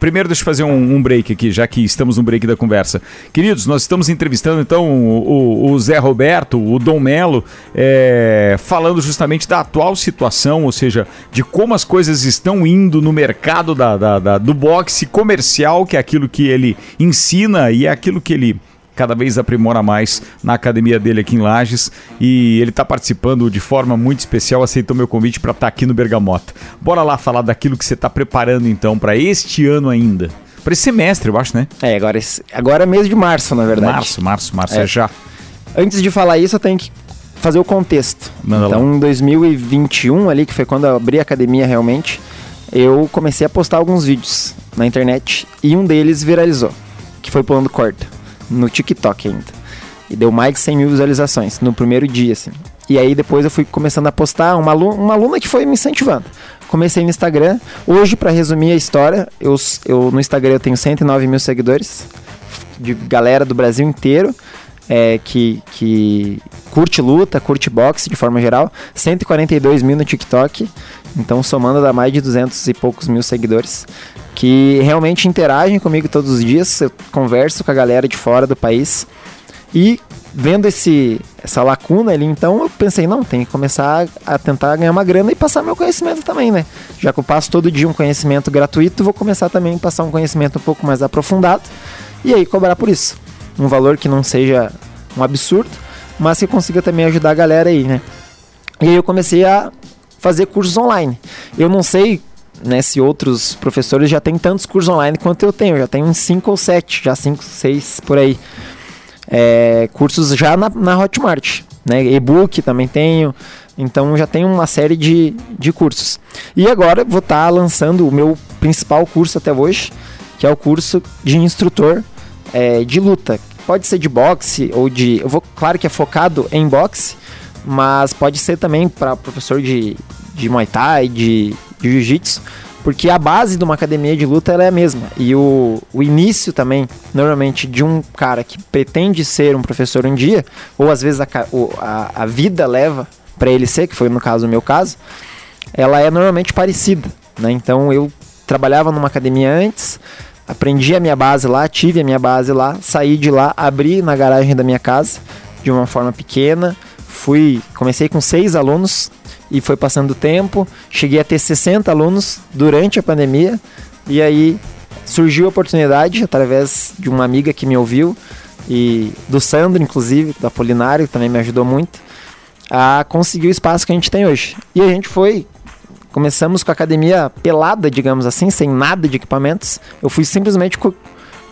Primeiro, 0.00 0.28
deixa 0.28 0.42
eu 0.42 0.44
fazer 0.44 0.64
um, 0.64 0.96
um, 0.96 1.00
break 1.00 1.32
aqui, 1.32 1.52
já 1.52 1.64
que 1.68 1.84
estamos 1.84 2.16
no 2.16 2.24
break 2.24 2.44
da 2.44 2.56
conversa. 2.56 3.00
Queridos, 3.32 3.64
nós 3.64 3.82
estamos 3.82 4.08
entrevistando 4.08 4.60
então 4.60 4.84
o, 4.84 5.70
o, 5.70 5.78
Zé 5.78 5.98
Roberto, 5.98 6.60
o 6.60 6.80
Dom 6.80 6.98
Melo, 6.98 7.44
é, 7.72 8.56
falando 8.58 9.00
justamente 9.00 9.48
da 9.48 9.60
atual 9.60 9.94
situação, 9.94 10.64
ou 10.64 10.72
seja, 10.72 11.06
de 11.30 11.44
como 11.44 11.74
as 11.74 11.84
coisas 11.84 12.24
estão 12.24 12.66
indo 12.66 13.00
no 13.00 13.12
mercado 13.12 13.72
da, 13.72 13.96
da, 13.96 14.18
da 14.18 14.38
do 14.38 14.52
boxe 14.52 15.06
comercial, 15.06 15.86
que 15.86 15.96
é 15.96 16.00
aquilo 16.00 16.28
que 16.28 16.48
ele 16.48 16.76
ensina 16.98 17.70
e 17.70 17.86
é 17.86 17.88
aquilo 17.88 18.20
que 18.20 18.34
ele 18.34 18.60
cada 18.96 19.14
vez 19.14 19.36
aprimora 19.36 19.82
mais 19.82 20.22
na 20.42 20.54
academia 20.54 20.98
dele 20.98 21.20
aqui 21.20 21.36
em 21.36 21.38
Lages 21.38 21.92
e 22.18 22.58
ele 22.60 22.70
está 22.70 22.84
participando 22.84 23.50
de 23.50 23.60
forma 23.60 23.96
muito 23.96 24.20
especial, 24.20 24.62
aceitou 24.62 24.96
meu 24.96 25.06
convite 25.06 25.38
para 25.38 25.50
estar 25.50 25.60
tá 25.60 25.68
aqui 25.68 25.84
no 25.84 25.92
Bergamota. 25.94 26.54
Bora 26.80 27.02
lá 27.02 27.18
falar 27.18 27.42
daquilo 27.42 27.76
que 27.76 27.84
você 27.84 27.94
está 27.94 28.08
preparando 28.08 28.66
então 28.66 28.98
para 28.98 29.14
este 29.14 29.66
ano 29.66 29.90
ainda. 29.90 30.30
Para 30.64 30.72
esse 30.72 30.82
semestre, 30.82 31.28
eu 31.28 31.38
acho, 31.38 31.56
né? 31.56 31.68
É, 31.80 31.94
agora, 31.94 32.18
agora 32.52 32.82
é 32.82 32.86
mês 32.86 33.08
de 33.08 33.14
março, 33.14 33.54
na 33.54 33.64
verdade. 33.64 33.92
Março, 33.92 34.24
março, 34.24 34.56
março, 34.56 34.74
é, 34.74 34.82
é 34.82 34.86
já. 34.86 35.08
Antes 35.76 36.02
de 36.02 36.10
falar 36.10 36.38
isso, 36.38 36.56
eu 36.56 36.60
tenho 36.60 36.76
que 36.76 36.90
fazer 37.36 37.58
o 37.58 37.64
contexto. 37.64 38.32
Manda 38.42 38.66
então, 38.66 38.90
lá. 38.90 38.96
em 38.96 38.98
2021, 38.98 40.28
ali, 40.28 40.44
que 40.44 40.52
foi 40.52 40.64
quando 40.64 40.86
eu 40.86 40.96
abri 40.96 41.20
a 41.20 41.22
academia 41.22 41.66
realmente, 41.66 42.20
eu 42.72 43.08
comecei 43.12 43.46
a 43.46 43.48
postar 43.48 43.76
alguns 43.76 44.04
vídeos 44.06 44.54
na 44.76 44.84
internet 44.84 45.46
e 45.62 45.76
um 45.76 45.84
deles 45.84 46.24
viralizou, 46.24 46.72
que 47.22 47.30
foi 47.30 47.44
pulando 47.44 47.70
corda 47.70 48.15
no 48.50 48.68
TikTok 48.68 49.28
ainda. 49.28 49.44
E 50.08 50.16
deu 50.16 50.30
mais 50.30 50.54
de 50.54 50.60
100 50.60 50.76
mil 50.76 50.90
visualizações 50.90 51.60
no 51.60 51.72
primeiro 51.72 52.06
dia, 52.06 52.32
assim. 52.32 52.52
E 52.88 52.98
aí 52.98 53.14
depois 53.14 53.44
eu 53.44 53.50
fui 53.50 53.64
começando 53.64 54.06
a 54.06 54.12
postar, 54.12 54.56
uma 54.56 54.72
uma 54.72 55.14
aluna 55.14 55.40
que 55.40 55.48
foi 55.48 55.66
me 55.66 55.72
incentivando. 55.72 56.24
Comecei 56.68 57.02
no 57.02 57.10
Instagram. 57.10 57.58
Hoje, 57.86 58.16
para 58.16 58.30
resumir 58.30 58.72
a 58.72 58.76
história, 58.76 59.28
eu, 59.40 59.56
eu 59.84 60.10
no 60.10 60.20
Instagram 60.20 60.54
eu 60.54 60.60
tenho 60.60 60.76
109 60.76 61.26
mil 61.26 61.40
seguidores, 61.40 62.06
de 62.78 62.94
galera 62.94 63.44
do 63.44 63.54
Brasil 63.54 63.86
inteiro. 63.86 64.34
É, 64.88 65.18
que, 65.24 65.60
que 65.72 66.40
curte 66.70 67.02
luta, 67.02 67.40
curte 67.40 67.68
boxe 67.68 68.08
de 68.08 68.14
forma 68.14 68.40
geral, 68.40 68.72
142 68.94 69.82
mil 69.82 69.96
no 69.96 70.04
TikTok, 70.04 70.68
então 71.16 71.42
somando 71.42 71.82
dá 71.82 71.92
mais 71.92 72.12
de 72.12 72.20
200 72.20 72.68
e 72.68 72.72
poucos 72.74 73.08
mil 73.08 73.20
seguidores 73.20 73.84
que 74.36 74.78
realmente 74.82 75.26
interagem 75.26 75.80
comigo 75.80 76.08
todos 76.08 76.30
os 76.30 76.44
dias. 76.44 76.80
Eu 76.80 76.92
converso 77.10 77.64
com 77.64 77.70
a 77.70 77.74
galera 77.74 78.06
de 78.06 78.16
fora 78.16 78.46
do 78.46 78.54
país 78.54 79.06
e 79.74 79.98
vendo 80.32 80.66
esse 80.66 81.18
essa 81.42 81.62
lacuna 81.62 82.12
ali, 82.12 82.26
então 82.26 82.60
eu 82.60 82.68
pensei, 82.68 83.06
não, 83.06 83.24
tem 83.24 83.44
que 83.44 83.50
começar 83.50 84.06
a 84.26 84.36
tentar 84.36 84.76
ganhar 84.76 84.90
uma 84.90 85.04
grana 85.04 85.32
e 85.32 85.34
passar 85.34 85.62
meu 85.62 85.74
conhecimento 85.74 86.22
também, 86.22 86.50
né? 86.50 86.66
Já 86.98 87.12
que 87.12 87.20
eu 87.20 87.24
passo 87.24 87.50
todo 87.50 87.70
dia 87.70 87.88
um 87.88 87.92
conhecimento 87.92 88.50
gratuito, 88.50 89.02
vou 89.02 89.14
começar 89.14 89.48
também 89.48 89.76
a 89.76 89.78
passar 89.78 90.04
um 90.04 90.10
conhecimento 90.10 90.58
um 90.58 90.62
pouco 90.62 90.84
mais 90.84 91.02
aprofundado 91.02 91.62
e 92.24 92.34
aí 92.34 92.44
cobrar 92.44 92.76
por 92.76 92.88
isso. 92.88 93.16
Um 93.58 93.68
valor 93.68 93.96
que 93.96 94.08
não 94.08 94.22
seja 94.22 94.70
um 95.16 95.22
absurdo, 95.22 95.70
mas 96.18 96.38
que 96.38 96.46
consiga 96.46 96.82
também 96.82 97.06
ajudar 97.06 97.30
a 97.30 97.34
galera 97.34 97.70
aí, 97.70 97.84
né? 97.84 98.00
E 98.80 98.88
aí 98.88 98.94
eu 98.94 99.02
comecei 99.02 99.44
a 99.44 99.72
fazer 100.18 100.46
cursos 100.46 100.76
online. 100.76 101.18
Eu 101.56 101.68
não 101.68 101.82
sei 101.82 102.20
né, 102.64 102.82
se 102.82 103.00
outros 103.00 103.54
professores 103.54 104.08
já 104.10 104.20
têm 104.20 104.38
tantos 104.38 104.66
cursos 104.66 104.88
online 104.88 105.18
quanto 105.18 105.44
eu 105.44 105.52
tenho, 105.52 105.78
já 105.78 105.86
tenho 105.86 106.06
uns 106.06 106.18
5 106.18 106.50
ou 106.50 106.56
7, 106.56 107.04
já 107.04 107.14
5, 107.14 107.42
6 107.42 108.00
por 108.00 108.18
aí. 108.18 108.38
É, 109.28 109.88
cursos 109.92 110.30
já 110.30 110.56
na, 110.56 110.68
na 110.68 110.98
Hotmart, 110.98 111.62
né, 111.84 112.04
e-book 112.04 112.62
também 112.62 112.86
tenho, 112.86 113.34
então 113.76 114.16
já 114.16 114.26
tenho 114.26 114.46
uma 114.46 114.66
série 114.66 114.96
de, 114.96 115.34
de 115.58 115.72
cursos. 115.72 116.20
E 116.54 116.68
agora 116.68 117.04
vou 117.04 117.18
estar 117.18 117.44
tá 117.44 117.50
lançando 117.50 118.06
o 118.06 118.12
meu 118.12 118.38
principal 118.60 119.04
curso 119.06 119.38
até 119.38 119.52
hoje, 119.52 119.92
que 120.38 120.46
é 120.46 120.50
o 120.50 120.56
curso 120.56 121.02
de 121.24 121.38
instrutor 121.38 122.02
é, 122.52 122.84
de 122.84 123.00
luta. 123.00 123.38
Pode 123.66 123.86
ser 123.86 123.98
de 123.98 124.08
boxe 124.08 124.70
ou 124.74 124.88
de. 124.88 125.20
Eu 125.20 125.28
vou, 125.28 125.42
claro 125.54 125.78
que 125.78 125.86
é 125.86 125.90
focado 125.90 126.48
em 126.52 126.68
boxe, 126.68 127.16
mas 127.64 128.12
pode 128.12 128.38
ser 128.38 128.56
também 128.56 128.88
para 128.88 129.16
professor 129.16 129.60
de, 129.60 129.96
de 130.34 130.48
Muay 130.48 130.66
Thai, 130.66 131.08
de 131.08 131.56
de 131.78 131.90
jiu-jitsu, 131.92 132.42
porque 132.82 133.10
a 133.10 133.18
base 133.18 133.56
de 133.56 133.64
uma 133.64 133.74
academia 133.74 134.16
de 134.16 134.24
luta 134.24 134.52
é 134.52 134.68
a 134.68 134.70
mesma. 134.70 135.08
E 135.16 135.34
o, 135.34 135.82
o 135.92 136.02
início 136.02 136.52
também, 136.52 136.88
normalmente, 137.12 137.66
de 137.66 137.82
um 137.82 138.02
cara 138.16 138.44
que 138.44 138.62
pretende 138.62 139.24
ser 139.24 139.56
um 139.56 139.62
professor 139.62 140.06
um 140.06 140.14
dia, 140.14 140.44
ou 140.78 140.90
às 140.90 141.02
vezes 141.02 141.20
a, 141.20 141.26
a, 141.80 142.22
a 142.22 142.26
vida 142.26 142.66
leva 142.66 143.06
para 143.38 143.50
ele 143.50 143.66
ser, 143.66 143.86
que 143.86 143.94
foi 143.94 144.08
no 144.08 144.20
caso 144.20 144.46
o 144.46 144.48
meu 144.48 144.62
caso, 144.62 144.96
ela 145.74 146.00
é 146.00 146.10
normalmente 146.10 146.52
parecida. 146.52 147.08
Né? 147.38 147.50
Então 147.50 147.92
eu 147.92 148.10
trabalhava 148.46 148.92
numa 148.92 149.08
academia 149.08 149.52
antes, 149.52 149.98
aprendi 150.46 150.94
a 150.94 151.00
minha 151.00 151.16
base 151.16 151.46
lá, 151.46 151.68
tive 151.68 152.00
a 152.00 152.04
minha 152.04 152.18
base 152.18 152.52
lá, 152.52 152.76
saí 152.80 153.16
de 153.16 153.30
lá, 153.30 153.52
abri 153.56 154.02
na 154.02 154.14
garagem 154.14 154.54
da 154.54 154.62
minha 154.62 154.78
casa 154.78 155.20
de 155.62 155.70
uma 155.70 155.86
forma 155.86 156.12
pequena, 156.12 156.76
fui, 157.08 157.60
comecei 157.74 158.08
com 158.08 158.20
seis 158.20 158.54
alunos, 158.54 159.10
e 159.50 159.60
foi 159.60 159.76
passando 159.76 160.10
o 160.10 160.14
tempo. 160.14 160.66
Cheguei 160.90 161.20
a 161.20 161.24
ter 161.24 161.38
60 161.38 161.90
alunos 161.90 162.40
durante 162.52 162.98
a 162.98 163.02
pandemia 163.02 163.58
e 164.06 164.20
aí 164.20 164.58
surgiu 165.04 165.46
a 165.46 165.48
oportunidade 165.48 166.24
através 166.24 166.94
de 166.98 167.08
uma 167.08 167.24
amiga 167.24 167.52
que 167.52 167.66
me 167.66 167.76
ouviu 167.76 168.16
e 168.68 169.12
do 169.28 169.40
Sandro, 169.40 169.80
inclusive, 169.80 170.34
da 170.40 170.50
Polinário, 170.50 171.06
que 171.06 171.12
também 171.12 171.28
me 171.28 171.38
ajudou 171.38 171.64
muito. 171.64 172.04
a 172.68 173.06
conseguir 173.08 173.46
o 173.46 173.50
espaço 173.50 173.86
que 173.86 173.92
a 173.92 173.94
gente 173.94 174.10
tem 174.10 174.26
hoje. 174.26 174.56
E 174.74 174.80
a 174.80 174.88
gente 174.88 175.06
foi 175.06 175.46
começamos 176.16 176.64
com 176.64 176.70
a 176.70 176.72
academia 176.72 177.30
pelada, 177.42 177.90
digamos 177.90 178.24
assim, 178.24 178.48
sem 178.48 178.70
nada 178.70 179.06
de 179.06 179.16
equipamentos. 179.16 179.78
Eu 180.02 180.08
fui 180.08 180.24
simplesmente 180.24 180.78
com, 180.78 180.90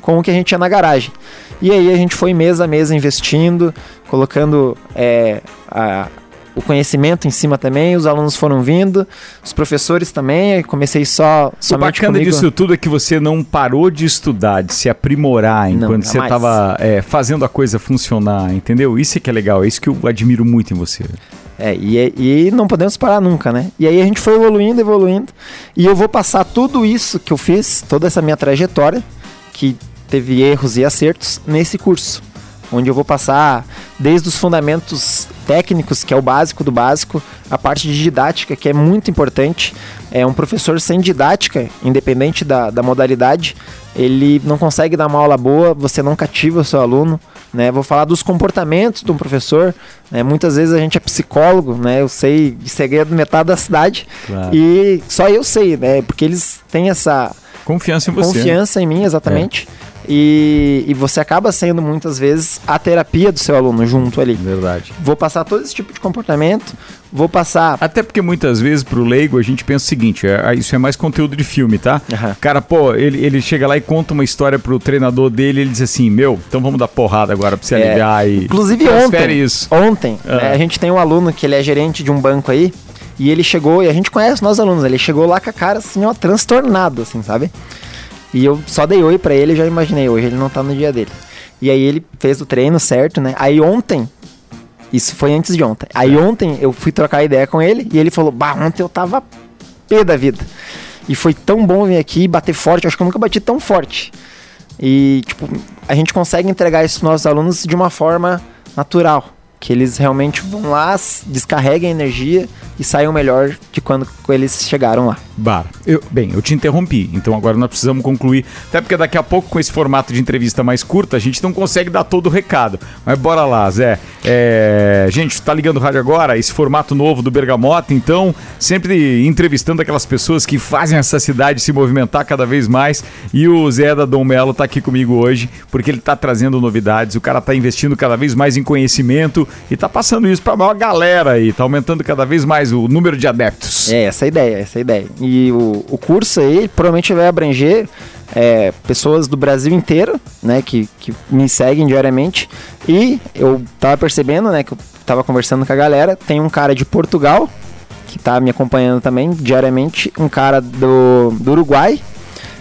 com 0.00 0.18
o 0.18 0.22
que 0.22 0.30
a 0.30 0.32
gente 0.32 0.46
tinha 0.46 0.58
na 0.58 0.66
garagem. 0.66 1.12
E 1.60 1.70
aí 1.70 1.92
a 1.92 1.96
gente 1.98 2.16
foi 2.16 2.32
mês 2.32 2.62
a 2.62 2.66
mês 2.66 2.90
investindo, 2.90 3.74
colocando 4.08 4.74
é, 4.96 5.42
a, 5.70 6.08
o 6.56 6.62
conhecimento 6.62 7.28
em 7.28 7.30
cima 7.30 7.58
também, 7.58 7.94
os 7.94 8.06
alunos 8.06 8.36
foram 8.36 8.62
vindo, 8.62 9.06
os 9.44 9.52
professores 9.52 10.10
também, 10.10 10.62
comecei 10.62 11.04
só 11.04 11.52
O 11.70 11.76
bacana 11.76 12.14
comigo. 12.14 12.30
disso 12.30 12.50
tudo 12.50 12.72
é 12.72 12.78
que 12.78 12.88
você 12.88 13.20
não 13.20 13.44
parou 13.44 13.90
de 13.90 14.06
estudar, 14.06 14.62
de 14.62 14.72
se 14.72 14.88
aprimorar 14.88 15.68
Não, 15.68 15.76
enquanto 15.76 16.04
você 16.04 16.14
jamais. 16.14 16.32
estava 16.32 16.78
fazendo 17.02 17.44
a 17.44 17.50
coisa 17.50 17.78
funcionar, 17.78 18.50
entendeu? 18.54 18.98
Isso 18.98 19.18
é 19.18 19.20
que 19.20 19.28
é 19.28 19.32
legal, 19.34 19.62
é 19.62 19.68
isso 19.68 19.78
que 19.78 19.90
eu 19.90 19.98
admiro 20.04 20.42
muito 20.42 20.72
em 20.72 20.76
você. 20.76 21.04
É, 21.58 21.74
e, 21.74 22.46
e 22.46 22.50
não 22.50 22.66
podemos 22.66 22.96
parar 22.96 23.20
nunca, 23.20 23.52
né? 23.52 23.70
E 23.78 23.86
aí 23.86 24.00
a 24.00 24.04
gente 24.04 24.20
foi 24.20 24.34
evoluindo, 24.34 24.80
evoluindo. 24.80 25.32
E 25.76 25.86
eu 25.86 25.94
vou 25.94 26.08
passar 26.08 26.44
tudo 26.44 26.84
isso 26.84 27.18
que 27.20 27.32
eu 27.32 27.36
fiz, 27.36 27.84
toda 27.88 28.06
essa 28.06 28.20
minha 28.20 28.36
trajetória, 28.36 29.02
que 29.52 29.76
teve 30.08 30.42
erros 30.42 30.76
e 30.76 30.84
acertos, 30.84 31.40
nesse 31.46 31.78
curso. 31.78 32.22
Onde 32.72 32.90
eu 32.90 32.94
vou 32.94 33.04
passar 33.04 33.64
desde 33.98 34.28
os 34.28 34.36
fundamentos 34.36 35.28
técnicos, 35.46 36.02
que 36.02 36.12
é 36.12 36.16
o 36.16 36.22
básico 36.22 36.64
do 36.64 36.72
básico, 36.72 37.22
a 37.48 37.56
parte 37.56 37.86
de 37.86 38.02
didática, 38.02 38.56
que 38.56 38.68
é 38.68 38.72
muito 38.72 39.10
importante. 39.10 39.74
É 40.10 40.26
um 40.26 40.32
professor 40.32 40.80
sem 40.80 40.98
didática, 40.98 41.68
independente 41.84 42.44
da, 42.44 42.70
da 42.70 42.82
modalidade, 42.82 43.54
ele 43.94 44.40
não 44.44 44.58
consegue 44.58 44.96
dar 44.96 45.06
uma 45.06 45.18
aula 45.18 45.36
boa, 45.36 45.72
você 45.74 46.02
não 46.02 46.16
cativa 46.16 46.60
o 46.60 46.64
seu 46.64 46.80
aluno. 46.80 47.20
Né? 47.52 47.70
Vou 47.70 47.84
falar 47.84 48.04
dos 48.04 48.22
comportamentos 48.22 49.02
de 49.02 49.12
um 49.12 49.16
professor. 49.16 49.72
Né? 50.10 50.22
Muitas 50.22 50.56
vezes 50.56 50.74
a 50.74 50.78
gente 50.78 50.96
é 50.96 51.00
psicólogo, 51.00 51.76
né? 51.76 52.00
Eu 52.00 52.08
sei 52.08 52.50
de 52.50 52.68
segredo 52.68 53.14
metade 53.14 53.46
da 53.48 53.56
cidade. 53.56 54.08
Claro. 54.26 54.54
E 54.54 55.00
só 55.08 55.28
eu 55.28 55.44
sei, 55.44 55.76
né? 55.76 56.02
Porque 56.02 56.24
eles 56.24 56.60
têm 56.70 56.90
essa 56.90 57.34
Confiança 57.64 58.10
em 58.10 58.14
você. 58.14 58.38
confiança 58.38 58.82
em 58.82 58.86
mim, 58.86 59.04
exatamente. 59.04 59.68
E, 60.06 60.84
e 60.86 60.92
você 60.94 61.20
acaba 61.20 61.50
sendo 61.50 61.80
muitas 61.80 62.18
vezes 62.18 62.60
a 62.66 62.78
terapia 62.78 63.32
do 63.32 63.38
seu 63.38 63.56
aluno 63.56 63.86
junto 63.86 64.20
ali. 64.20 64.34
Verdade. 64.34 64.92
Vou 65.00 65.16
passar 65.16 65.44
todo 65.44 65.62
esse 65.62 65.74
tipo 65.74 65.92
de 65.92 66.00
comportamento, 66.00 66.74
vou 67.16 67.28
passar. 67.28 67.78
Até 67.80 68.02
porque 68.02 68.20
muitas 68.20 68.60
vezes 68.60 68.82
pro 68.82 69.04
leigo 69.04 69.38
a 69.38 69.42
gente 69.42 69.64
pensa 69.64 69.84
o 69.84 69.88
seguinte, 69.88 70.26
é, 70.26 70.52
isso 70.56 70.74
é 70.74 70.78
mais 70.78 70.96
conteúdo 70.96 71.36
de 71.36 71.44
filme, 71.44 71.78
tá? 71.78 72.02
Aham. 72.12 72.36
Cara, 72.40 72.60
pô, 72.60 72.92
ele, 72.92 73.24
ele 73.24 73.40
chega 73.40 73.68
lá 73.68 73.76
e 73.76 73.80
conta 73.80 74.12
uma 74.12 74.24
história 74.24 74.58
pro 74.58 74.78
treinador 74.80 75.30
dele, 75.30 75.60
ele 75.60 75.70
diz 75.70 75.80
assim, 75.80 76.10
meu, 76.10 76.40
então 76.48 76.60
vamos 76.60 76.78
dar 76.78 76.88
porrada 76.88 77.32
agora 77.32 77.56
pra 77.56 77.64
você 77.66 77.76
É, 77.76 77.86
aliviar 77.86 78.28
e 78.28 78.44
Inclusive 78.46 78.88
ontem, 78.88 79.40
isso. 79.40 79.68
ontem 79.72 80.18
Ah. 80.26 80.36
né, 80.36 80.52
a 80.52 80.58
gente 80.58 80.78
tem 80.80 80.90
um 80.90 80.98
aluno 80.98 81.32
que 81.32 81.46
ele 81.46 81.54
é 81.54 81.62
gerente 81.62 82.02
de 82.02 82.10
um 82.10 82.20
banco 82.20 82.50
aí, 82.50 82.74
e 83.16 83.30
ele 83.30 83.44
chegou, 83.44 83.80
e 83.80 83.88
a 83.88 83.92
gente 83.92 84.10
conhece 84.10 84.42
nós 84.42 84.58
alunos, 84.58 84.82
ele 84.82 84.98
chegou 84.98 85.24
lá 85.24 85.38
com 85.40 85.48
a 85.48 85.52
cara 85.52 85.78
assim, 85.78 86.04
ó, 86.04 86.12
transtornado, 86.12 87.02
assim, 87.02 87.22
sabe? 87.22 87.48
E 88.32 88.44
eu 88.44 88.60
só 88.66 88.86
dei 88.86 89.00
oi 89.04 89.16
pra 89.18 89.32
ele 89.32 89.54
já 89.54 89.64
imaginei, 89.64 90.08
hoje 90.08 90.26
ele 90.26 90.34
não 90.36 90.48
tá 90.48 90.64
no 90.64 90.74
dia 90.74 90.92
dele. 90.92 91.12
E 91.62 91.70
aí 91.70 91.80
ele 91.80 92.04
fez 92.18 92.40
o 92.40 92.44
treino 92.44 92.80
certo, 92.80 93.20
né? 93.20 93.32
Aí 93.38 93.60
ontem, 93.60 94.08
isso 94.92 95.14
foi 95.16 95.32
antes 95.32 95.56
de 95.56 95.62
ontem. 95.62 95.86
Aí 95.94 96.16
ontem 96.16 96.58
eu 96.60 96.72
fui 96.72 96.92
trocar 96.92 97.24
ideia 97.24 97.46
com 97.46 97.60
ele 97.60 97.88
e 97.92 97.98
ele 97.98 98.10
falou: 98.10 98.30
Bah, 98.30 98.54
ontem 98.54 98.82
eu 98.82 98.88
tava 98.88 99.22
pé 99.88 100.04
da 100.04 100.16
vida. 100.16 100.38
E 101.08 101.14
foi 101.14 101.34
tão 101.34 101.66
bom 101.66 101.84
vir 101.86 101.98
aqui 101.98 102.22
e 102.22 102.28
bater 102.28 102.54
forte. 102.54 102.84
Eu 102.84 102.88
acho 102.88 102.96
que 102.96 103.02
eu 103.02 103.06
nunca 103.06 103.18
bati 103.18 103.40
tão 103.40 103.60
forte. 103.60 104.12
E, 104.80 105.22
tipo, 105.26 105.48
a 105.86 105.94
gente 105.94 106.12
consegue 106.12 106.48
entregar 106.48 106.84
isso 106.84 106.98
pros 107.00 107.10
nossos 107.10 107.26
alunos 107.26 107.62
de 107.62 107.74
uma 107.74 107.90
forma 107.90 108.42
natural. 108.76 109.28
Que 109.60 109.72
eles 109.72 109.98
realmente 109.98 110.40
vão 110.40 110.70
lá, 110.70 110.96
descarreguem 111.26 111.90
a 111.90 111.92
energia 111.92 112.48
e 112.78 112.84
saiam 112.84 113.12
melhor 113.12 113.56
de 113.72 113.80
quando 113.80 114.06
eles 114.28 114.64
chegaram 114.66 115.06
lá. 115.06 115.16
Bar. 115.36 115.66
Eu, 115.86 116.00
bem, 116.10 116.30
eu 116.32 116.40
te 116.40 116.54
interrompi, 116.54 117.10
então 117.12 117.34
agora 117.34 117.56
nós 117.56 117.68
precisamos 117.68 118.02
concluir. 118.02 118.44
Até 118.68 118.80
porque 118.80 118.96
daqui 118.96 119.18
a 119.18 119.22
pouco, 119.22 119.48
com 119.48 119.58
esse 119.58 119.72
formato 119.72 120.12
de 120.12 120.20
entrevista 120.20 120.62
mais 120.62 120.82
curta, 120.82 121.16
a 121.16 121.20
gente 121.20 121.42
não 121.42 121.52
consegue 121.52 121.90
dar 121.90 122.04
todo 122.04 122.26
o 122.26 122.30
recado. 122.30 122.78
Mas 123.04 123.18
bora 123.18 123.44
lá, 123.44 123.68
Zé. 123.70 123.98
É, 124.24 125.08
gente, 125.10 125.40
tá 125.42 125.52
ligando 125.52 125.78
o 125.78 125.80
rádio 125.80 126.00
agora? 126.00 126.38
Esse 126.38 126.52
formato 126.52 126.94
novo 126.94 127.20
do 127.20 127.30
Bergamota, 127.30 127.92
então, 127.92 128.34
sempre 128.58 129.26
entrevistando 129.26 129.82
aquelas 129.82 130.06
pessoas 130.06 130.46
que 130.46 130.58
fazem 130.58 130.98
essa 130.98 131.18
cidade 131.18 131.60
se 131.60 131.72
movimentar 131.72 132.24
cada 132.24 132.46
vez 132.46 132.68
mais. 132.68 133.02
E 133.32 133.48
o 133.48 133.70
Zé 133.70 133.94
da 133.94 134.04
Dom 134.04 134.24
Melo 134.24 134.54
tá 134.54 134.64
aqui 134.64 134.80
comigo 134.80 135.14
hoje, 135.14 135.50
porque 135.70 135.90
ele 135.90 136.00
tá 136.00 136.14
trazendo 136.14 136.60
novidades, 136.60 137.16
o 137.16 137.20
cara 137.20 137.40
tá 137.40 137.54
investindo 137.54 137.96
cada 137.96 138.16
vez 138.16 138.34
mais 138.34 138.56
em 138.56 138.62
conhecimento 138.62 139.46
e 139.70 139.76
tá 139.76 139.88
passando 139.88 140.28
isso 140.28 140.42
pra 140.42 140.56
maior 140.56 140.74
galera 140.74 141.32
aí, 141.32 141.52
tá 141.52 141.62
aumentando 141.62 142.04
cada 142.04 142.24
vez 142.24 142.44
mais 142.44 142.63
o 142.72 142.88
número 142.88 143.16
de 143.16 143.26
adeptos. 143.26 143.90
É, 143.92 144.04
essa 144.04 144.24
é 144.24 144.26
a 144.26 144.28
ideia, 144.28 144.56
essa 144.58 144.78
é 144.78 144.80
a 144.80 144.82
ideia. 144.82 145.06
E 145.20 145.50
o, 145.52 145.84
o 145.90 145.98
curso 145.98 146.40
aí 146.40 146.68
provavelmente 146.68 147.12
vai 147.12 147.26
abranger 147.26 147.88
é, 148.34 148.72
pessoas 148.86 149.28
do 149.28 149.36
Brasil 149.36 149.72
inteiro, 149.72 150.20
né, 150.42 150.62
que, 150.62 150.88
que 150.98 151.14
me 151.30 151.48
seguem 151.48 151.86
diariamente. 151.86 152.48
E 152.88 153.20
eu 153.34 153.62
tava 153.78 153.96
percebendo, 153.96 154.50
né, 154.50 154.62
que 154.62 154.72
eu 154.72 154.78
tava 155.06 155.22
conversando 155.22 155.64
com 155.64 155.72
a 155.72 155.76
galera, 155.76 156.16
tem 156.16 156.40
um 156.40 156.48
cara 156.48 156.74
de 156.74 156.84
Portugal, 156.84 157.48
que 158.06 158.18
tá 158.18 158.40
me 158.40 158.50
acompanhando 158.50 159.00
também 159.00 159.30
diariamente, 159.30 160.12
um 160.18 160.28
cara 160.28 160.60
do, 160.60 161.32
do 161.40 161.52
Uruguai. 161.52 162.00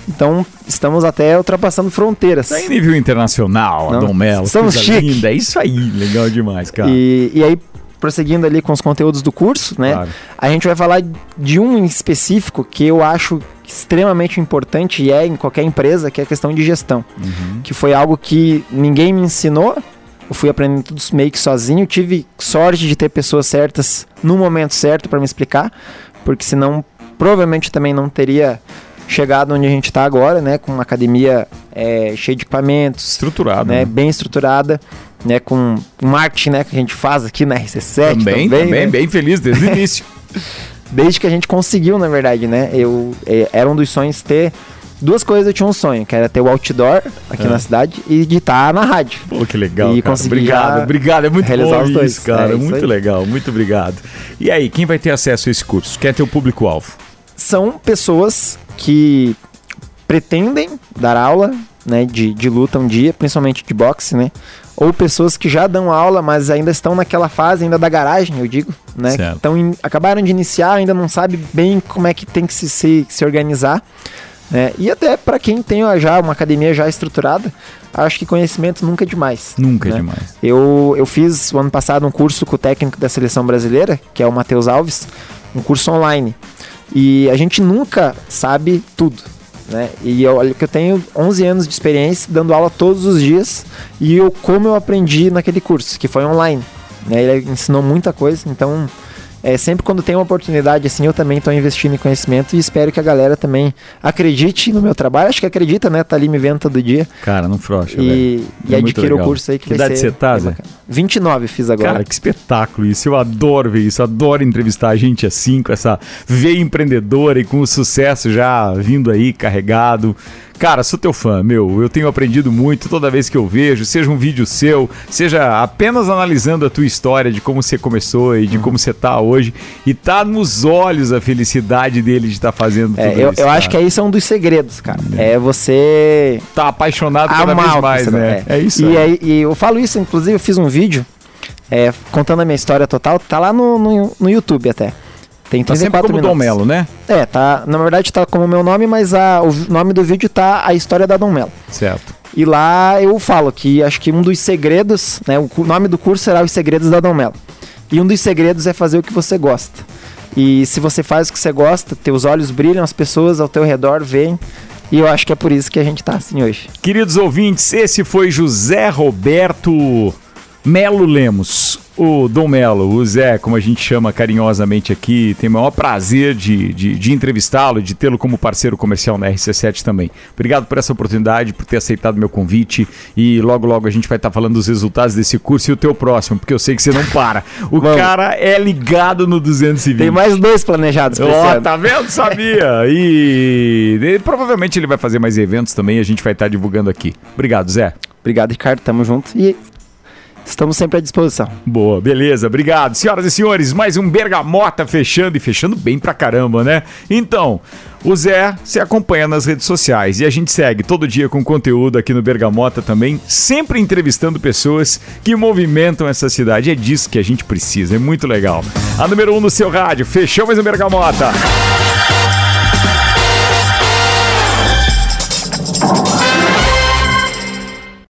Então, 0.07 0.45
estamos 0.67 1.05
até 1.05 1.37
ultrapassando 1.37 1.89
fronteiras. 1.89 2.49
Tá 2.49 2.59
em 2.59 2.67
nível 2.67 2.95
internacional, 2.95 3.91
Não, 3.91 3.99
Dom 4.01 4.13
Melo. 4.13 4.49
coisa 4.49 4.71
chique. 4.77 4.99
linda. 4.99 5.31
É 5.31 5.33
isso 5.33 5.57
aí, 5.57 5.91
legal 5.91 6.29
demais, 6.29 6.69
cara. 6.69 6.89
E, 6.91 7.31
e 7.33 7.43
aí, 7.43 7.57
prosseguindo 8.03 8.45
ali 8.45 8.61
com 8.61 8.73
os 8.73 8.81
conteúdos 8.81 9.21
do 9.21 9.31
curso, 9.31 9.79
né? 9.79 9.93
Claro. 9.93 10.09
A 10.37 10.49
gente 10.49 10.67
vai 10.67 10.75
falar 10.75 11.01
de 11.37 11.57
um 11.57 11.77
em 11.77 11.85
específico 11.85 12.61
que 12.61 12.83
eu 12.83 13.01
acho 13.01 13.41
extremamente 13.65 14.41
importante 14.41 15.01
e 15.01 15.09
é 15.09 15.25
em 15.25 15.37
qualquer 15.37 15.63
empresa, 15.63 16.11
que 16.11 16.19
é 16.19 16.25
a 16.25 16.27
questão 16.27 16.53
de 16.53 16.61
gestão. 16.65 17.05
Uhum. 17.17 17.61
Que 17.63 17.73
foi 17.73 17.93
algo 17.93 18.17
que 18.17 18.61
ninguém 18.69 19.13
me 19.13 19.21
ensinou. 19.21 19.77
Eu 20.29 20.35
fui 20.35 20.49
aprendendo 20.49 20.83
tudo 20.83 21.01
meio 21.13 21.31
que 21.31 21.39
sozinho. 21.39 21.87
Tive 21.87 22.27
sorte 22.37 22.85
de 22.85 22.93
ter 22.93 23.07
pessoas 23.07 23.47
certas 23.47 24.05
no 24.21 24.37
momento 24.37 24.73
certo 24.73 25.07
para 25.07 25.17
me 25.17 25.23
explicar, 25.23 25.71
porque 26.25 26.43
senão 26.43 26.83
provavelmente 27.17 27.71
também 27.71 27.93
não 27.93 28.09
teria 28.09 28.59
chegado 29.07 29.53
onde 29.53 29.65
a 29.65 29.69
gente 29.69 29.85
está 29.85 30.03
agora, 30.03 30.41
né? 30.41 30.57
Com 30.57 30.73
uma 30.73 30.83
academia 30.83 31.47
é, 31.71 32.15
cheia 32.17 32.35
de 32.35 32.43
equipamentos, 32.43 33.11
Estruturado. 33.11 33.65
né, 33.65 33.79
né? 33.79 33.85
bem 33.85 34.09
estruturada, 34.09 34.81
né, 35.25 35.39
com 35.39 35.75
o 36.01 36.05
marketing 36.07 36.49
né, 36.51 36.63
que 36.63 36.75
a 36.75 36.79
gente 36.79 36.93
faz 36.93 37.25
aqui 37.25 37.45
na 37.45 37.55
RC7 37.55 37.95
Também, 37.95 38.23
também, 38.23 38.49
também, 38.49 38.69
né? 38.71 38.87
bem 38.87 39.07
feliz 39.07 39.39
desde 39.39 39.65
o 39.65 39.67
início. 39.71 40.05
desde 40.91 41.19
que 41.19 41.27
a 41.27 41.29
gente 41.29 41.47
conseguiu, 41.47 41.97
na 41.97 42.07
verdade, 42.07 42.47
né, 42.47 42.69
eu, 42.73 43.13
é, 43.25 43.49
era 43.53 43.69
um 43.69 43.75
dos 43.75 43.89
sonhos 43.89 44.21
ter 44.21 44.51
duas 45.01 45.23
coisas, 45.23 45.47
eu 45.47 45.53
tinha 45.53 45.67
um 45.67 45.73
sonho, 45.73 46.05
que 46.05 46.15
era 46.15 46.29
ter 46.29 46.39
o 46.39 46.47
outdoor 46.47 47.01
aqui 47.29 47.45
É. 47.45 47.49
na 47.49 47.59
cidade 47.59 48.01
e 48.07 48.25
de 48.25 48.37
estar 48.37 48.73
na 48.73 48.85
rádio. 48.85 49.19
Pô, 49.27 49.45
que 49.45 49.57
legal, 49.57 49.95
E 49.95 50.01
cara. 50.01 50.15
Obrigado, 50.25 50.83
obrigado. 50.83 51.25
É 51.25 51.29
muito 51.29 51.45
realizar 51.47 51.75
bom 51.77 51.81
os 51.83 51.89
isso, 51.89 51.99
dois. 51.99 52.19
cara. 52.19 52.53
É 52.53 52.55
isso 52.55 52.63
muito 52.69 52.85
legal, 52.85 53.25
muito 53.25 53.49
obrigado. 53.49 53.95
E 54.39 54.49
aí, 54.49 54.69
quem 54.69 54.85
vai 54.85 54.97
ter 54.97 55.11
acesso 55.11 55.49
a 55.49 55.51
esse 55.51 55.63
curso? 55.65 55.99
Quer 55.99 56.13
ter 56.13 56.23
o 56.23 56.27
público-alvo? 56.27 56.93
São 57.35 57.71
pessoas 57.83 58.57
que 58.77 59.35
pretendem 60.07 60.79
dar 60.97 61.17
aula, 61.17 61.53
né, 61.85 62.05
de, 62.05 62.33
de 62.33 62.49
luta 62.49 62.79
um 62.79 62.87
dia, 62.87 63.13
principalmente 63.13 63.63
de 63.65 63.73
boxe, 63.73 64.15
né, 64.15 64.31
ou 64.75 64.93
pessoas 64.93 65.37
que 65.37 65.47
já 65.47 65.67
dão 65.67 65.91
aula, 65.91 66.21
mas 66.21 66.49
ainda 66.49 66.71
estão 66.71 66.95
naquela 66.95 67.29
fase 67.29 67.63
ainda 67.63 67.77
da 67.77 67.89
garagem, 67.89 68.39
eu 68.39 68.47
digo, 68.47 68.73
né? 68.95 69.15
Então 69.35 69.55
acabaram 69.83 70.21
de 70.21 70.31
iniciar, 70.31 70.73
ainda 70.73 70.93
não 70.93 71.07
sabe 71.07 71.39
bem 71.53 71.79
como 71.79 72.07
é 72.07 72.13
que 72.13 72.25
tem 72.25 72.45
que 72.47 72.53
se, 72.53 72.69
se, 72.69 73.05
se 73.07 73.23
organizar. 73.23 73.83
Né? 74.49 74.73
E 74.77 74.89
até 74.89 75.15
para 75.15 75.39
quem 75.39 75.61
tem 75.61 75.81
já 75.99 76.19
uma 76.19 76.33
academia 76.33 76.73
já 76.73 76.87
estruturada, 76.87 77.51
acho 77.93 78.19
que 78.19 78.25
conhecimento 78.25 78.85
nunca 78.85 79.03
é 79.03 79.07
demais. 79.07 79.53
Nunca 79.57 79.89
é 79.89 79.91
né? 79.91 79.97
demais. 79.97 80.35
Eu, 80.41 80.95
eu 80.97 81.05
fiz 81.05 81.53
o 81.53 81.59
ano 81.59 81.71
passado 81.71 82.05
um 82.05 82.11
curso 82.11 82.45
com 82.45 82.55
o 82.55 82.59
técnico 82.59 82.99
da 82.99 83.09
seleção 83.09 83.45
brasileira, 83.45 83.99
que 84.13 84.21
é 84.21 84.27
o 84.27 84.31
Matheus 84.31 84.67
Alves, 84.67 85.07
um 85.55 85.61
curso 85.61 85.91
online. 85.91 86.35
E 86.93 87.29
a 87.29 87.35
gente 87.35 87.61
nunca 87.61 88.15
sabe 88.29 88.83
tudo. 88.95 89.23
Né? 89.73 89.89
E 90.03 90.25
olha 90.27 90.53
que 90.53 90.63
eu 90.63 90.67
tenho 90.67 91.03
11 91.15 91.45
anos 91.47 91.67
de 91.67 91.73
experiência 91.73 92.31
dando 92.31 92.53
aula 92.53 92.69
todos 92.69 93.05
os 93.05 93.19
dias 93.19 93.65
e 93.99 94.15
eu 94.15 94.29
como 94.29 94.67
eu 94.67 94.75
aprendi 94.75 95.31
naquele 95.31 95.59
curso, 95.59 95.99
que 95.99 96.07
foi 96.07 96.23
online. 96.23 96.63
Né? 97.07 97.23
Ele 97.23 97.49
ensinou 97.49 97.81
muita 97.81 98.13
coisa, 98.13 98.47
então 98.47 98.87
é, 99.43 99.57
sempre 99.57 99.83
quando 99.83 100.01
tem 100.01 100.15
uma 100.15 100.23
oportunidade 100.23 100.87
assim, 100.87 101.05
eu 101.05 101.13
também 101.13 101.37
estou 101.37 101.51
investindo 101.51 101.93
em 101.93 101.97
conhecimento 101.97 102.55
e 102.55 102.59
espero 102.59 102.93
que 102.93 102.99
a 102.99 103.03
galera 103.03 103.35
também 103.35 103.73
acredite 104.01 104.71
no 104.71 104.81
meu 104.81 104.95
trabalho. 104.95 105.27
Acho 105.27 105.41
que 105.41 105.45
acredita, 105.45 105.89
né? 105.89 106.01
Tá 106.01 106.15
ali 106.15 106.29
me 106.29 106.37
vendo 106.37 106.59
todo 106.59 106.81
dia. 106.81 107.05
Cara, 107.21 107.47
não 107.49 107.57
frouxa, 107.57 108.01
E, 108.01 108.45
e 108.65 108.73
É 108.73 108.77
adquira 108.77 109.13
o 109.13 109.19
curso 109.19 109.51
aí 109.51 109.59
que, 109.59 109.65
Que 109.65 109.75
vai 109.75 109.87
idade 109.87 109.99
ser 109.99 110.11
você 110.11 110.17
tá, 110.17 110.31
bem 110.33 110.43
Zé? 110.43 110.49
bacana. 110.51 110.69
29 110.87 111.47
fiz 111.47 111.69
agora. 111.69 111.91
Cara, 111.91 112.03
que 112.05 112.13
espetáculo 112.13 112.87
isso. 112.87 113.09
Eu 113.09 113.17
adoro 113.17 113.69
ver 113.69 113.81
isso. 113.81 114.01
Adoro 114.01 114.43
entrevistar 114.43 114.95
gente 114.95 115.25
assim, 115.25 115.61
com 115.61 115.73
essa 115.73 115.99
veia 116.25 116.59
empreendedora 116.59 117.39
e 117.39 117.43
com 117.43 117.59
o 117.59 117.67
sucesso 117.67 118.31
já 118.31 118.73
vindo 118.73 119.11
aí 119.11 119.33
carregado. 119.33 120.15
Cara, 120.59 120.83
sou 120.83 120.97
teu 120.97 121.11
fã, 121.11 121.43
meu. 121.43 121.81
Eu 121.81 121.89
tenho 121.89 122.07
aprendido 122.07 122.51
muito 122.51 122.87
toda 122.87 123.09
vez 123.09 123.27
que 123.27 123.35
eu 123.35 123.45
vejo, 123.45 123.83
seja 123.83 124.09
um 124.09 124.17
vídeo 124.17 124.45
seu, 124.45 124.89
seja 125.09 125.61
apenas 125.61 126.09
analisando 126.09 126.65
a 126.65 126.69
tua 126.69 126.85
história 126.85 127.31
de 127.31 127.41
como 127.41 127.61
você 127.61 127.77
começou 127.77 128.37
e 128.37 128.47
de 128.47 128.57
como 128.59 128.77
você 128.77 128.93
tá 128.93 129.19
hoje. 129.19 129.53
E 129.85 129.93
tá 129.93 130.23
nos 130.23 130.63
olhos 130.63 131.11
a 131.11 131.19
felicidade 131.19 132.01
dele 132.01 132.27
de 132.27 132.33
estar 132.33 132.51
fazendo 132.51 132.97
É, 132.97 133.09
tudo 133.09 133.19
eu, 133.19 133.31
isso. 133.33 133.41
eu 133.41 133.49
acho 133.49 133.67
que 133.69 133.75
cara. 133.75 133.85
isso 133.87 133.99
é 133.99 134.03
um 134.03 134.11
dos 134.11 134.23
segredos, 134.23 134.79
cara. 134.79 134.99
É 135.17 135.37
você 135.37 136.39
Tá 136.55 136.69
apaixonado 136.69 137.29
cada 137.29 137.53
vez 137.53 137.81
mais, 137.81 138.07
né? 138.07 138.43
é. 138.47 138.55
É 138.55 138.59
isso. 138.59 138.85
E, 138.85 138.95
é. 138.95 139.01
aí, 139.01 139.19
e 139.21 139.41
eu 139.41 139.55
falo 139.55 139.79
isso, 139.79 139.99
inclusive 139.99 140.33
eu 140.35 140.39
fiz 140.39 140.57
um 140.57 140.67
vídeo 140.67 141.05
é, 141.69 141.91
contando 142.11 142.41
a 142.41 142.45
minha 142.45 142.55
história 142.55 142.87
total. 142.87 143.19
Tá 143.19 143.39
lá 143.39 143.51
no, 143.51 143.77
no, 143.79 144.15
no 144.19 144.29
YouTube 144.29 144.69
até. 144.69 144.93
Tem 145.53 145.63
Tá 145.63 145.75
sempre 145.75 146.01
34 146.01 146.07
como 146.07 146.15
minutos. 146.15 146.29
Dom 146.31 146.35
Melo, 146.35 146.65
né? 146.65 146.87
É, 147.07 147.27
tá. 147.27 147.63
Na 147.67 147.77
verdade 147.77 148.11
tá 148.11 148.25
como 148.25 148.47
meu 148.47 148.63
nome, 148.63 148.87
mas 148.87 149.13
a, 149.13 149.39
o 149.43 149.53
nome 149.71 149.93
do 149.93 150.03
vídeo 150.03 150.27
tá 150.27 150.65
a 150.65 150.73
história 150.73 151.05
da 151.05 151.15
Dom 151.15 151.31
Melo. 151.31 151.51
Certo. 151.69 152.15
E 152.35 152.43
lá 152.43 152.99
eu 152.99 153.19
falo 153.19 153.51
que 153.51 153.83
acho 153.83 154.01
que 154.01 154.11
um 154.11 154.23
dos 154.23 154.39
segredos, 154.39 155.21
né? 155.27 155.37
O 155.37 155.49
nome 155.63 155.87
do 155.87 155.95
curso 155.95 156.23
será 156.23 156.41
Os 156.41 156.51
Segredos 156.51 156.89
da 156.89 156.99
Dom 156.99 157.13
Melo. 157.13 157.35
E 157.91 158.01
um 158.01 158.07
dos 158.07 158.19
segredos 158.19 158.65
é 158.65 158.73
fazer 158.73 158.97
o 158.97 159.03
que 159.03 159.13
você 159.13 159.37
gosta. 159.37 159.85
E 160.35 160.65
se 160.65 160.79
você 160.79 161.03
faz 161.03 161.29
o 161.29 161.33
que 161.33 161.37
você 161.37 161.51
gosta, 161.51 161.95
teus 161.95 162.25
olhos 162.25 162.49
brilham, 162.49 162.83
as 162.83 162.91
pessoas 162.91 163.39
ao 163.39 163.47
teu 163.47 163.63
redor 163.63 164.03
veem. 164.03 164.39
E 164.91 164.97
eu 164.97 165.07
acho 165.07 165.27
que 165.27 165.33
é 165.33 165.35
por 165.35 165.51
isso 165.51 165.69
que 165.71 165.77
a 165.77 165.83
gente 165.83 166.03
tá 166.03 166.15
assim 166.15 166.41
hoje. 166.41 166.67
Queridos 166.81 167.15
ouvintes, 167.15 167.71
esse 167.73 168.03
foi 168.03 168.31
José 168.31 168.89
Roberto 168.89 170.11
Melo 170.65 171.05
Lemos, 171.05 171.77
o 171.95 172.27
Dom 172.27 172.47
Melo, 172.47 172.89
o 172.89 173.05
Zé, 173.05 173.37
como 173.37 173.55
a 173.55 173.59
gente 173.59 173.81
chama 173.81 174.11
carinhosamente 174.11 174.91
aqui. 174.91 175.35
Tem 175.39 175.49
o 175.49 175.53
maior 175.53 175.71
prazer 175.71 176.33
de, 176.33 176.73
de, 176.73 176.95
de 176.95 177.11
entrevistá-lo 177.13 177.79
e 177.79 177.83
de 177.83 177.93
tê-lo 177.93 178.17
como 178.17 178.37
parceiro 178.37 178.75
comercial 178.75 179.17
na 179.17 179.29
RC7 179.29 179.83
também. 179.83 180.09
Obrigado 180.33 180.65
por 180.65 180.77
essa 180.77 180.91
oportunidade, 180.91 181.53
por 181.53 181.65
ter 181.65 181.77
aceitado 181.77 182.17
meu 182.17 182.29
convite. 182.29 182.87
E 183.15 183.39
logo, 183.41 183.67
logo 183.67 183.87
a 183.87 183.91
gente 183.91 184.07
vai 184.07 184.17
estar 184.17 184.31
falando 184.31 184.53
dos 184.55 184.67
resultados 184.67 185.13
desse 185.15 185.37
curso 185.37 185.69
e 185.69 185.73
o 185.73 185.77
teu 185.77 185.93
próximo, 185.93 186.39
porque 186.39 186.53
eu 186.53 186.59
sei 186.59 186.75
que 186.75 186.81
você 186.81 186.91
não 186.91 187.05
para. 187.07 187.43
O 187.71 187.79
Vamos. 187.79 187.97
cara 187.97 188.35
é 188.35 188.57
ligado 188.57 189.27
no 189.27 189.39
220. 189.39 189.97
Tem 189.97 190.11
mais 190.11 190.37
dois 190.37 190.63
planejados 190.63 191.19
Ó, 191.19 191.51
ano. 191.51 191.61
tá 191.61 191.77
vendo? 191.77 192.09
Sabia. 192.09 192.83
E, 192.87 193.99
e 194.01 194.19
provavelmente 194.19 194.79
ele 194.79 194.87
vai 194.87 194.97
fazer 194.97 195.19
mais 195.19 195.37
eventos 195.37 195.73
também 195.73 195.97
e 195.97 195.99
a 195.99 196.03
gente 196.03 196.23
vai 196.23 196.33
estar 196.33 196.47
divulgando 196.47 196.89
aqui. 196.89 197.13
Obrigado, 197.33 197.69
Zé. 197.69 197.93
Obrigado, 198.21 198.51
Ricardo. 198.51 198.79
Tamo 198.79 199.03
junto. 199.03 199.31
E 199.35 199.55
estamos 200.45 200.77
sempre 200.77 200.97
à 200.97 201.01
disposição. 201.01 201.49
Boa, 201.65 202.01
beleza, 202.01 202.47
obrigado. 202.47 202.95
Senhoras 202.95 203.25
e 203.25 203.31
senhores, 203.31 203.73
mais 203.73 203.97
um 203.97 204.09
Bergamota 204.09 204.85
fechando 204.85 205.37
e 205.37 205.39
fechando 205.39 205.75
bem 205.75 205.99
pra 205.99 206.13
caramba, 206.13 206.63
né? 206.63 206.83
Então, 207.09 207.59
o 208.03 208.15
Zé 208.15 208.55
se 208.63 208.79
acompanha 208.79 209.27
nas 209.27 209.45
redes 209.45 209.65
sociais 209.65 210.19
e 210.19 210.25
a 210.25 210.29
gente 210.29 210.51
segue 210.51 210.83
todo 210.83 211.07
dia 211.07 211.29
com 211.29 211.43
conteúdo 211.43 211.97
aqui 211.97 212.13
no 212.13 212.21
Bergamota 212.21 212.81
também, 212.81 213.19
sempre 213.27 213.79
entrevistando 213.79 214.39
pessoas 214.39 214.99
que 215.23 215.35
movimentam 215.35 216.07
essa 216.07 216.29
cidade. 216.29 216.69
É 216.69 216.75
disso 216.75 217.09
que 217.09 217.17
a 217.17 217.23
gente 217.23 217.43
precisa, 217.43 217.95
é 217.95 217.99
muito 217.99 218.27
legal. 218.27 218.63
A 218.97 219.07
número 219.07 219.33
um 219.33 219.39
no 219.39 219.49
seu 219.49 219.69
rádio, 219.69 220.05
fechou 220.05 220.45
mais 220.45 220.59
um 220.59 220.63
Bergamota. 220.63 221.31